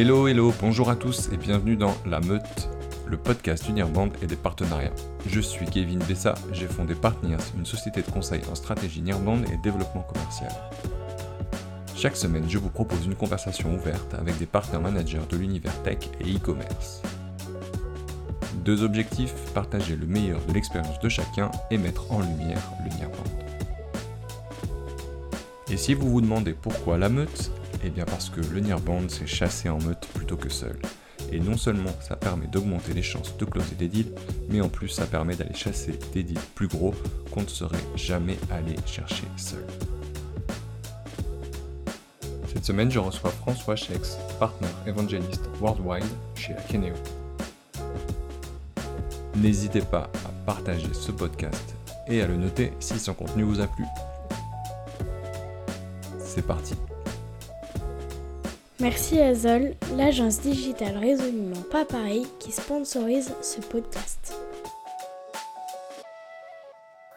[0.00, 2.68] Hello, hello, bonjour à tous et bienvenue dans La Meute,
[3.08, 4.94] le podcast Unirband et des partenariats.
[5.26, 9.56] Je suis Kevin Bessa, j'ai fondé Partners, une société de conseil en stratégie Nirband et
[9.56, 10.52] développement commercial.
[11.96, 15.98] Chaque semaine, je vous propose une conversation ouverte avec des partenaires managers de l'univers tech
[16.20, 17.02] et e-commerce.
[18.64, 23.24] Deux objectifs, partager le meilleur de l'expérience de chacun et mettre en lumière le Nirband.
[25.72, 27.50] Et si vous vous demandez pourquoi la meute
[27.84, 30.78] Eh bien parce que le Nirband c'est chasser en meute plutôt que seul.
[31.30, 34.12] Et non seulement ça permet d'augmenter les chances de closer des deals,
[34.48, 36.94] mais en plus ça permet d'aller chasser des deals plus gros
[37.30, 39.64] qu'on ne serait jamais allé chercher seul.
[42.46, 46.02] Cette semaine, je reçois François Schex, partner évangéliste worldwide
[46.34, 46.94] chez Akeneo.
[49.36, 51.76] N'hésitez pas à partager ce podcast
[52.08, 53.84] et à le noter si son contenu vous a plu.
[56.18, 56.74] C'est parti.
[58.80, 59.32] Merci à
[59.96, 64.32] l'agence digitale résolument pas pareil qui sponsorise ce podcast.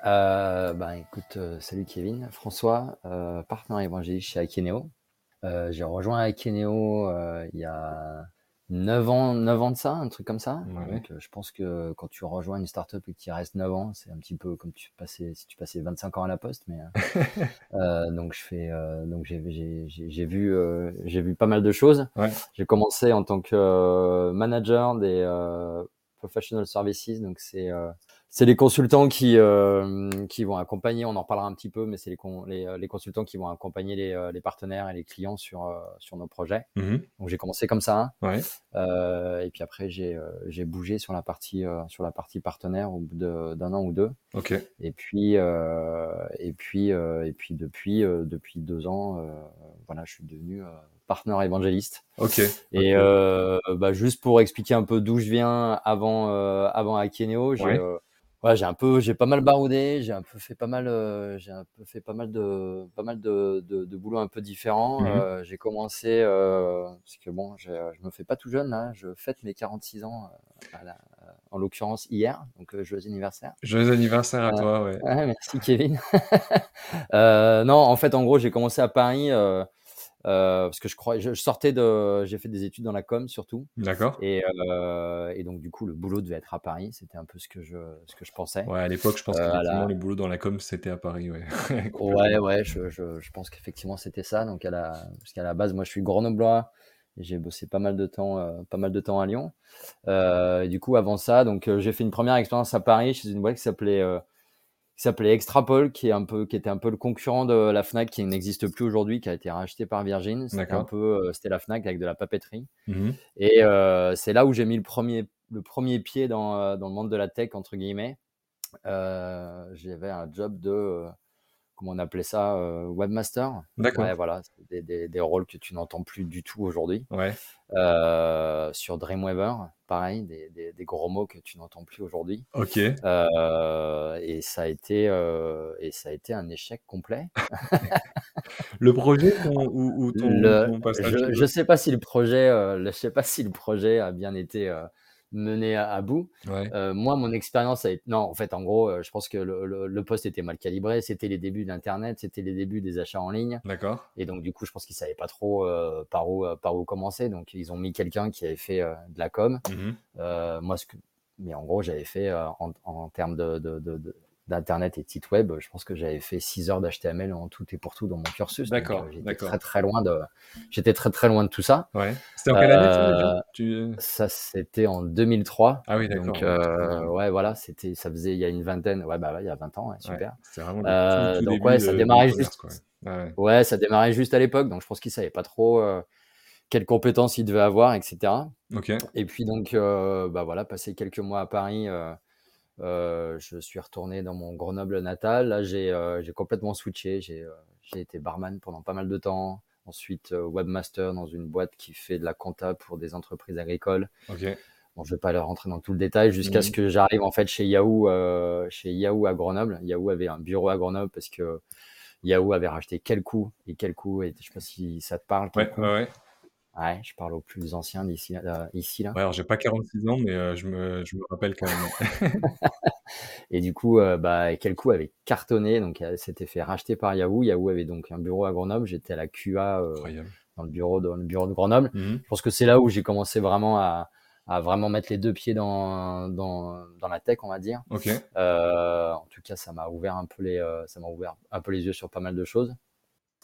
[0.08, 4.90] Euh, bah, écoute, euh, salut Kevin, François, euh, partenaire évangéliste chez Akeneo.
[5.44, 7.12] Euh, j'ai rejoint Akeneo
[7.54, 8.26] il y a
[8.72, 10.64] 9 ans, 9 ans de ça, un truc comme ça.
[10.70, 10.94] Ouais.
[10.94, 13.56] Donc, euh, je pense que quand tu rejoins une startup et que tu y restes
[13.56, 16.28] 9 ans, c'est un petit peu comme tu passais, si tu passais 25 ans à
[16.30, 16.64] la poste.
[16.68, 16.80] Mais,
[17.74, 21.36] euh, euh, donc, je fais, euh, donc j'ai, j'ai, j'ai, j'ai vu, euh, j'ai vu
[21.36, 22.08] pas mal de choses.
[22.16, 22.32] Ouais.
[22.54, 25.84] J'ai commencé en tant que euh, manager des euh,
[26.20, 27.92] professional services, donc c'est euh,
[28.34, 31.98] c'est les consultants qui euh, qui vont accompagner, on en reparlera un petit peu, mais
[31.98, 34.94] c'est les, con- les, euh, les consultants qui vont accompagner les, euh, les partenaires et
[34.94, 36.66] les clients sur euh, sur nos projets.
[36.78, 37.02] Mhm.
[37.20, 38.40] Donc j'ai commencé comme ça, Ouais.
[38.76, 42.92] euh, et puis après j'ai j'ai bougé sur la partie euh, sur la partie partenaire
[42.94, 44.54] au bout de- d'un an ou deux, Ok.
[44.80, 46.08] et puis euh,
[46.40, 49.30] et puis euh, et puis depuis euh, depuis deux ans, euh,
[49.88, 50.68] voilà, je suis devenu euh,
[51.06, 52.06] partenaire évangéliste.
[52.18, 52.40] Ok.
[52.72, 53.02] Et Ok.
[53.02, 57.64] euh, bah, juste pour expliquer un peu d'où je viens avant euh, avant Akeneo, j'ai
[57.66, 57.80] Ouais.
[58.44, 60.88] Euh, ouais, j'ai un peu j'ai pas mal baroudé, j'ai un peu fait pas mal
[60.88, 64.28] euh, j'ai un peu fait pas mal de pas mal de de, de boulot un
[64.28, 65.02] peu différents.
[65.02, 65.08] Mhm.
[65.08, 68.92] Euh, j'ai commencé euh, parce que bon, j'ai- je me fais pas tout jeune là,
[68.94, 70.30] je fête mes 46 ans
[70.74, 70.98] euh, à la-
[71.54, 73.52] en l'occurrence hier, donc euh, joyeux anniversaire.
[73.62, 75.02] Joyeux anniversaire à Euh, toi, ouais.
[75.04, 76.00] Ouais, merci Kevin.
[77.14, 79.30] Euh, non, en fait, en gros, j'ai commencé à Paris
[80.26, 83.04] euh, parce que je crois, je, je sortais de, j'ai fait des études dans la
[83.04, 84.18] com surtout, D'accord.
[84.22, 86.92] et, euh, et donc du coup, le boulot devait être à Paris.
[86.94, 87.78] C'était un peu ce que je,
[88.08, 88.66] ce que je pensais.
[88.66, 90.98] Ouais, à l'époque, je pense Euh, qu'effectivement, la- le boulot dans la com, c'était à
[90.98, 91.44] Paris, ouais.
[92.00, 94.46] Ouais, ouais, je, je, je pense qu'effectivement c'était ça.
[94.46, 96.72] Donc à la, parce qu'à la base, moi, je suis grenoblois
[97.18, 99.52] j'ai bossé pas mal de temps, euh, pas mal de temps à Lyon.
[100.08, 103.14] Euh, et du coup, avant ça, donc euh, j'ai fait une première expérience à Paris
[103.14, 104.02] chez une boîte qui s'appelait
[104.96, 107.84] qui s'appelait Extrapol, qui est un peu, qui était un peu le concurrent de la
[107.84, 110.48] Fnac, qui n'existe plus aujourd'hui, qui a été racheté par Virgin.
[110.48, 110.86] C'était un D'accord.
[110.86, 112.68] peu, euh, c'était la Fnac avec de la papeterie.
[112.88, 113.16] Mhm.
[113.38, 116.90] Et euh, c'est là où j'ai mis le premier, le premier pied dans, euh, dans
[116.90, 118.18] le monde de la tech, entre guillemets.
[118.84, 121.08] J'avais un job de,
[121.82, 123.64] comment on appelait ça, euh, webmaster.
[123.78, 124.06] D'accord.
[124.06, 127.06] Ouais, voilà, des, des, des rôles que tu n'entends plus du tout aujourd'hui.
[127.10, 127.34] Ouais.
[127.74, 129.54] Euh, sur Dreamweaver,
[129.88, 132.44] pareil, des, des, gros mots que tu n'entends plus aujourd'hui.
[132.54, 132.78] Ok.
[132.78, 135.06] Euh, et ça a été,
[135.80, 137.30] et ça a été un échec complet.
[138.80, 141.48] Le projet ton- ou, ou ton, Le- ton passage je, eux?
[141.48, 142.50] sais pas si le projet,
[142.84, 144.70] je sais pas si le projet a bien été
[145.32, 146.30] mené à, à bout.
[146.48, 146.70] Ouais.
[146.74, 149.38] Euh, moi, mon expérience a été, non, en fait, en gros, euh, je pense que
[149.38, 151.02] le, le, le poste était mal calibré.
[151.02, 153.62] C'était les débuts d'Internet, c'était les débuts des achats en ligne.
[153.66, 154.10] D'accord.
[154.18, 156.86] Et donc, du coup, je pense qu'ils savaient pas trop euh, par où, par où
[156.86, 157.30] commencer.
[157.30, 159.60] Donc, ils ont mis quelqu'un qui avait fait de la com.
[159.70, 160.62] Mhm.
[160.62, 160.98] Moi, ce que,
[161.40, 164.16] mais en gros, j'avais fait en, en termes de, de, de, de-
[164.52, 167.66] d'internet et de site web, je pense que j'avais fait 6 heures d'HTML en tout
[167.72, 168.70] et pour tout dans mon cursus.
[168.70, 169.48] D'accord, euh, j'étais d'accord.
[169.48, 170.20] très très loin de,
[170.70, 171.90] j'étais très très loin de tout ça.
[171.96, 172.14] Ouais.
[172.36, 173.94] C'était en quelle année ça Euh, tu...
[173.98, 175.82] Ça, c'était en 2003.
[175.88, 176.26] Ah oui, d'accord.
[176.28, 179.34] Donc, ouais, euh, ouais, voilà, c'était, ça faisait il y a une vingtaine, ouais, bah,
[179.34, 180.34] ouais, il y a 20 ans, ouais, ouais, super.
[180.44, 182.70] C'était vraiment Euh, tout, tout donc, ouais, ça de- démarrait juste- quoi.
[183.06, 183.34] Ouais, ouais.
[183.38, 185.84] Ouais, ça démarrait juste à l'époque, donc je pense qu'ils savaient pas trop
[186.70, 188.50] quelles compétences ils devaient avoir, etc.
[188.76, 188.92] Ok.
[189.16, 191.88] Et puis donc, bah voilà, passé quelques mois à Paris,
[192.82, 195.50] euh, je suis retourné dans mon Grenoble natal.
[195.50, 197.22] Là, j'ai euh, complètement switché.
[197.22, 197.52] J'ai euh,
[197.82, 199.62] j'ai été barman pendant pas mal de temps.
[199.86, 204.10] Ensuite, webmaster dans une boîte qui fait de la compta pour des entreprises agricoles.
[204.96, 206.64] Bon, je vais pas aller rentrer dans tout le détail jusqu'à Mhm.
[206.64, 208.08] ce que j'arrive en fait chez Yahoo,
[208.70, 209.80] chez Yahoo à Grenoble.
[209.82, 211.62] Yahoo avait un bureau à Grenoble parce que
[212.24, 214.22] Yahoo avait racheté quel coup et quel coup.
[214.22, 215.50] Et je sais pas si ça te parle.
[215.56, 216.08] Ouais, ouais, ouais.
[216.80, 219.12] Ouais, je parle aux plus anciens d'ici là, ici là.
[219.12, 222.22] Ouais, alors j'ai pas 46 ans, mais euh, je, me, je me rappelle quand même.
[223.52, 227.14] Et du coup, euh, bah, quel coup avait cartonné, donc elle s'était fait racheter par
[227.14, 227.44] Yahoo.
[227.44, 228.88] Yahoo avait donc un bureau à Grenoble.
[228.88, 229.96] J'étais à la QA euh,
[230.56, 231.92] dans le bureau de, le bureau de Grenoble.
[231.94, 232.22] Mhm.
[232.24, 234.10] Je pense que c'est là où j'ai commencé vraiment à,
[234.48, 237.82] à vraiment mettre les deux pieds dans, dans, dans la tech, on va dire.
[237.90, 238.10] Ok.
[238.38, 241.62] Euh, en tout cas, ça m'a ouvert un peu les, euh, ça m'a ouvert un
[241.62, 242.74] peu les yeux sur pas mal de choses.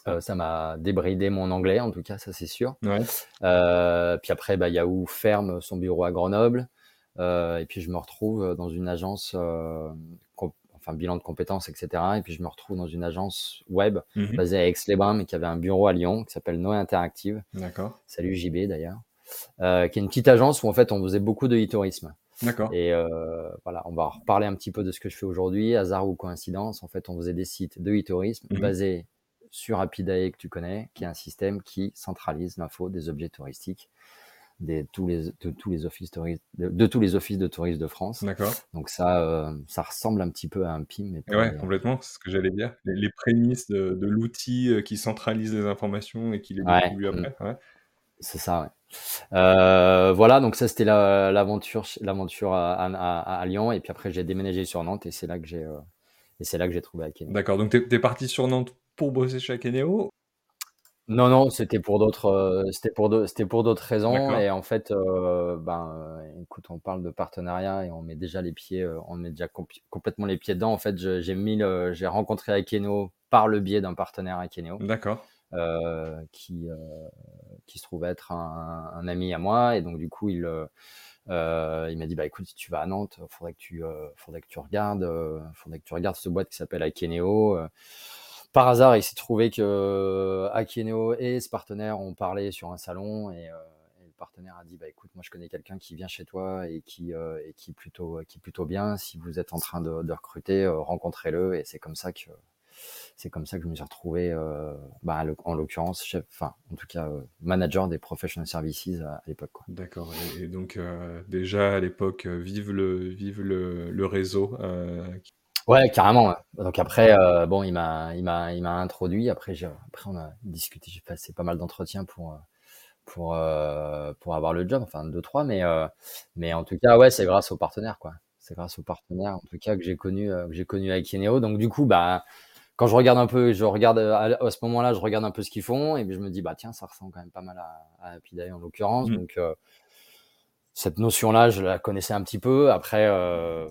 [0.06, 2.76] Euh, ça m'a débridé mon anglais, en tout cas, ça c'est sûr.
[2.84, 3.00] Ouais.
[3.42, 6.68] Euh, puis après, bah, Yahoo ferme son bureau à Grenoble.
[7.18, 12.02] Euh, et puis je me retrouve dans une agence, enfin bilan de compétences, etc.
[12.16, 14.36] Et puis je me retrouve dans une agence web Mhm.
[14.36, 17.42] basée à Aix-les-Bains, mais qui avait un bureau à Lyon, qui s'appelle Noé Interactive.
[17.54, 17.98] D'accord.
[18.06, 18.98] Salut JB d'ailleurs.
[19.58, 22.14] Qui est une petite agence où en fait on faisait beaucoup de e-tourisme.
[22.42, 22.72] D'accord.
[22.72, 25.74] Et euh, voilà, on va reparler un petit peu de ce que je fais aujourd'hui.
[25.74, 28.60] Hasard ou coïncidence, en fait, on faisait des sites de e-tourisme Mhm.
[28.60, 29.06] basés
[29.50, 33.90] sur Rapidae que tu connais, qui est un système qui centralise l'info des objets touristiques
[34.60, 37.80] des, tous les, de, tous les offices touristes, de, de tous les offices de tourisme
[37.80, 38.24] de France.
[38.24, 38.52] D'accord.
[38.74, 41.12] Donc ça, euh, ça ressemble un petit peu à un PIM.
[41.12, 42.74] Mais ouais, complètement, c'est ce que j'allais dire.
[42.84, 47.06] Les, les prémices de, de l'outil euh, qui centralise les informations et qui les distribue
[47.06, 47.24] mm.
[47.24, 47.34] après.
[47.44, 47.56] Ouais.
[48.20, 48.68] C'est ça, ouais.
[49.32, 53.92] Euh, voilà, donc ça c'était la- l'aventure, l'aventure à, à, à- à Lyon, et puis
[53.92, 55.78] après j'ai déménagé sur Nantes, et c'est là que j'ai, euh,
[56.40, 57.32] et c'est là que j'ai trouvé Akeneo.
[57.32, 60.10] D'accord, donc t'es es parti sur Nantes pour bosser chez Akeneo?
[61.10, 64.90] Non, non, c'était pour d'autres, euh, c'était pour c'était pour d'autres raisons, et en fait,
[64.90, 65.90] euh, ben,
[66.20, 69.30] euh, écoute, on parle de partenariat et on met déjà les pieds, euh, on met
[69.30, 70.70] déjà compl- complètement les pieds dedans.
[70.70, 74.78] En fait, j'ai mis, le- j'ai rencontré Akeneo par le biais d'un partenaire Akeneo.
[74.80, 75.24] D'accord.
[76.32, 76.68] qui,
[77.66, 79.76] qui se trouve être un, un ami à moi.
[79.76, 80.44] Et donc, du coup, il,
[81.30, 84.08] euh, il m'a dit, bah, écoute, si tu vas à Nantes, faudrait que tu, euh,
[84.16, 87.58] faudrait que tu regardes, euh, faudrait que tu regardes cette boîte qui s'appelle Akeneo.
[88.52, 92.78] Par hasard, il s'est trouvé que euh, Akeneo et ce partenaire ont parlé sur un
[92.78, 93.56] salon et, euh,
[94.00, 96.66] et le partenaire a dit, bah, écoute, moi, je connais quelqu'un qui vient chez toi
[96.66, 98.96] et qui, euh, est plutôt, bien.
[98.96, 101.56] Si vous êtes en train de, recruter, rencontrez-le.
[101.56, 102.30] Et c'est comme ça que,
[103.16, 104.34] c'est comme ça que je me suis retrouvé,
[105.02, 107.10] bah, en l'occurrence, en tout cas,
[107.42, 109.52] manager des professional services à, l'époque.
[109.68, 110.14] D'accord.
[110.40, 110.78] Et, donc,
[111.28, 114.56] déjà à l'époque, vive le, vive le réseau.
[115.68, 116.28] Ouais, carrément.
[116.28, 116.34] ouais.
[116.64, 119.28] Donc après, euh, bon, il m'a, il m'a, il m'a introduit.
[119.30, 120.90] Après, j'ai, après, on a discuté.
[120.90, 122.36] J'ai passé pas mal d'entretiens pour, euh,
[123.04, 124.82] pour, euh, pour avoir le job.
[124.82, 125.44] Enfin, deux, trois.
[125.44, 125.86] Mais, euh,
[126.36, 128.14] mais en tout cas, ouais, c'est grâce aux partenaires, quoi.
[128.38, 131.12] C'est grâce aux partenaires, en tout cas, que j'ai connu, euh, que j'ai connu avec
[131.12, 131.40] Inéo.
[131.40, 132.24] Donc du coup, bah,
[132.76, 135.30] quand je regarde un peu, je regarde euh, à, à ce moment-là, je regarde un
[135.32, 137.30] peu ce qu'ils font et puis je me dis, bah tiens, ça ressemble quand même
[137.30, 139.10] pas mal à, à Happy Day en l'occurrence.
[139.10, 139.16] Mm.
[139.16, 139.54] Donc euh,
[140.74, 142.70] cette notion-là, je la connaissais un petit peu.
[142.70, 143.66] Après, euh,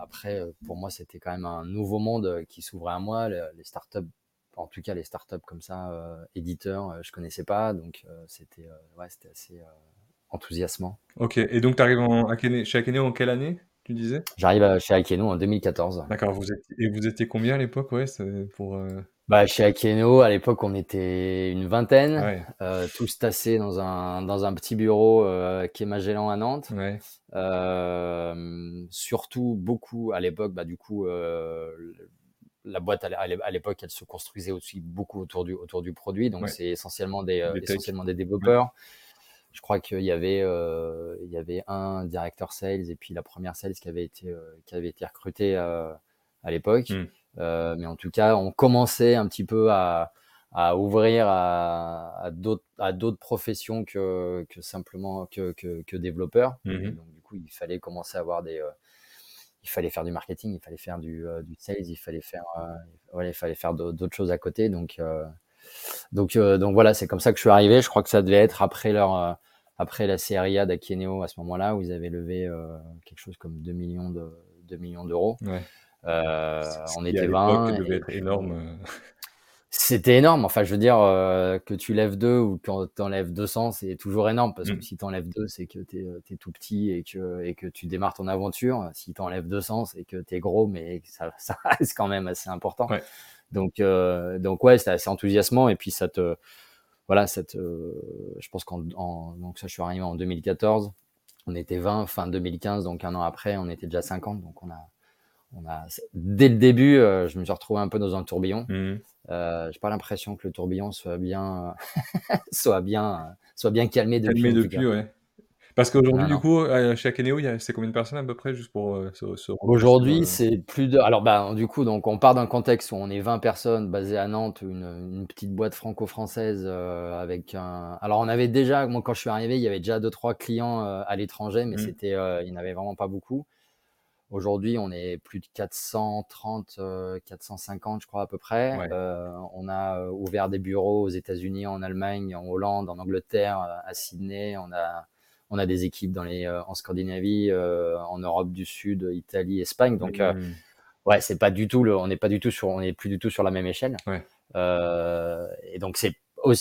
[0.00, 3.28] après, euh, pour moi, c'était quand même un nouveau monde euh, qui s'ouvrait à moi.
[3.28, 3.98] Le- Les startups,
[4.56, 9.06] en tout cas, les startups comme ça, euh, éditeurs, je connaissais pas, donc c'était, ouais,
[9.30, 9.62] assez
[10.30, 10.98] enthousiasmant.
[11.16, 11.38] Ok.
[11.38, 14.22] Et donc, tu arrives en, Akene- chez Akeneo en quelle année, tu disais?
[14.36, 16.06] J'arrive chez Akeno en 2014.
[16.10, 16.32] D'accord.
[16.32, 17.92] Vous étiez, et vous étiez combien à l'époque?
[17.92, 18.76] Ouais, c'est pour.
[18.76, 18.88] euh,
[19.28, 22.42] Bah, chez Akeno, à l'époque, on était une vingtaine, Ouais.
[22.62, 26.70] euh, tous tassés dans un, dans un petit bureau euh, qui est Magellan à Nantes.
[26.74, 26.98] Ouais.
[27.34, 31.70] Euh, surtout beaucoup à l'époque, bah, du coup, euh,
[32.64, 35.54] la boîte à l'é- à l'é- à l'époque, elle se construisait aussi beaucoup autour du,
[35.54, 36.30] autour du produit.
[36.30, 36.48] Donc, Ouais.
[36.48, 38.72] c'est essentiellement des, euh, Des essentiellement des développeurs.
[39.56, 43.22] Je crois qu'il y avait, euh, il y avait un directeur sales et puis la
[43.22, 45.94] première sales qui avait été, euh, qui avait été recrutée euh,
[46.42, 46.90] à l'époque.
[46.90, 47.04] Mm.
[47.38, 50.12] Euh, mais en tout cas, on commençait un petit peu à,
[50.52, 56.58] à ouvrir à, à d'autres à d'autres professions que, que simplement que, que, que développeurs.
[56.66, 58.62] Et donc du coup, il fallait commencer à avoir des
[59.62, 62.44] il fallait faire du marketing, il fallait faire du, du sales, il fallait faire
[63.10, 64.68] voilà, il fallait faire d'au- d'autres choses à côté.
[64.68, 65.00] Donc
[66.12, 67.82] donc euh, donc voilà, c'est comme ça que je suis arrivé.
[67.82, 69.32] Je crois que ça devait être après leur euh,
[69.78, 73.36] après la série A d'Akeneo à ce moment-là où ils avaient levé euh, quelque chose
[73.36, 74.30] comme 2 millions de
[74.68, 75.36] 2 millions d'euros.
[75.42, 75.62] Ouais.
[76.04, 76.62] Euh,
[76.96, 77.72] on était l'époque, 20.
[77.78, 78.78] devait et être puis, énorme.
[79.70, 80.44] c'était énorme.
[80.44, 83.96] Enfin, je veux dire, euh, que tu lèves 2 ou quand tu enlèves 200, c'est
[83.96, 84.82] toujours énorme parce que Mm.
[84.82, 87.86] si tu enlèves 2, c'est que tu es, tout petit et que, et que tu
[87.86, 88.88] démarres ton aventure.
[88.94, 92.08] Si tu enlèves 200, c'est que tu es gros, mais que ça, ça reste quand
[92.08, 92.86] même assez important.
[92.88, 93.02] Ouais.
[93.52, 95.68] Donc, euh, donc ouais, c'était assez enthousiasmant.
[95.68, 96.36] Et puis, ça te.
[97.08, 97.58] Voilà, ça te,
[98.38, 98.84] je pense qu'en.
[98.96, 100.92] en- donc, ça, je suis arrivé en 2014.
[101.46, 104.42] On était 20 fin 2015, donc un an après, on était déjà 50.
[104.42, 104.88] Donc, on a.
[105.56, 108.66] On a, dès le début, euh, je me suis retrouvé un peu dans un tourbillon.
[108.68, 109.00] Mhm.
[109.30, 111.74] Euh, j'ai pas l'impression que le tourbillon soit bien,
[112.52, 114.42] soit bien, soit bien calmé depuis.
[114.42, 115.12] Calmé depuis, ouais.
[115.76, 118.54] Parce qu'aujourd'hui, Non, du coup, euh, chez Akeneo, c'est combien de personnes à peu près,
[118.54, 120.98] juste pour euh, se, se Aujourd'hui, c'est plus de.
[120.98, 124.16] Alors, bah, du coup, donc, on part d'un contexte où on est 20 personnes basées
[124.16, 127.98] à Nantes, une, une petite boîte franco-française euh, avec un.
[128.00, 130.32] Alors, on avait déjà, moi, quand je suis arrivé, il y avait déjà deux trois
[130.32, 131.78] clients euh, à l'étranger, mais Mm.
[131.78, 133.44] c'était, il n'y en avait vraiment pas beaucoup.
[134.30, 136.80] Aujourd'hui, on est plus de 430,
[137.26, 138.88] 450, je crois à peu près.
[139.52, 144.56] on a ouvert des bureaux aux États-Unis, en Allemagne, en Hollande, en Angleterre, à Sydney.
[144.56, 145.06] On a,
[145.50, 149.96] on a des équipes dans les, en Scandinavie, en Europe du Sud, Italie, Espagne.
[149.96, 150.52] Donc, mmh.
[151.06, 153.08] ouais, c'est pas du tout le, on n'est pas du tout sur, on est plus
[153.08, 153.96] du tout sur la même échelle.
[154.54, 156.14] et donc, c'est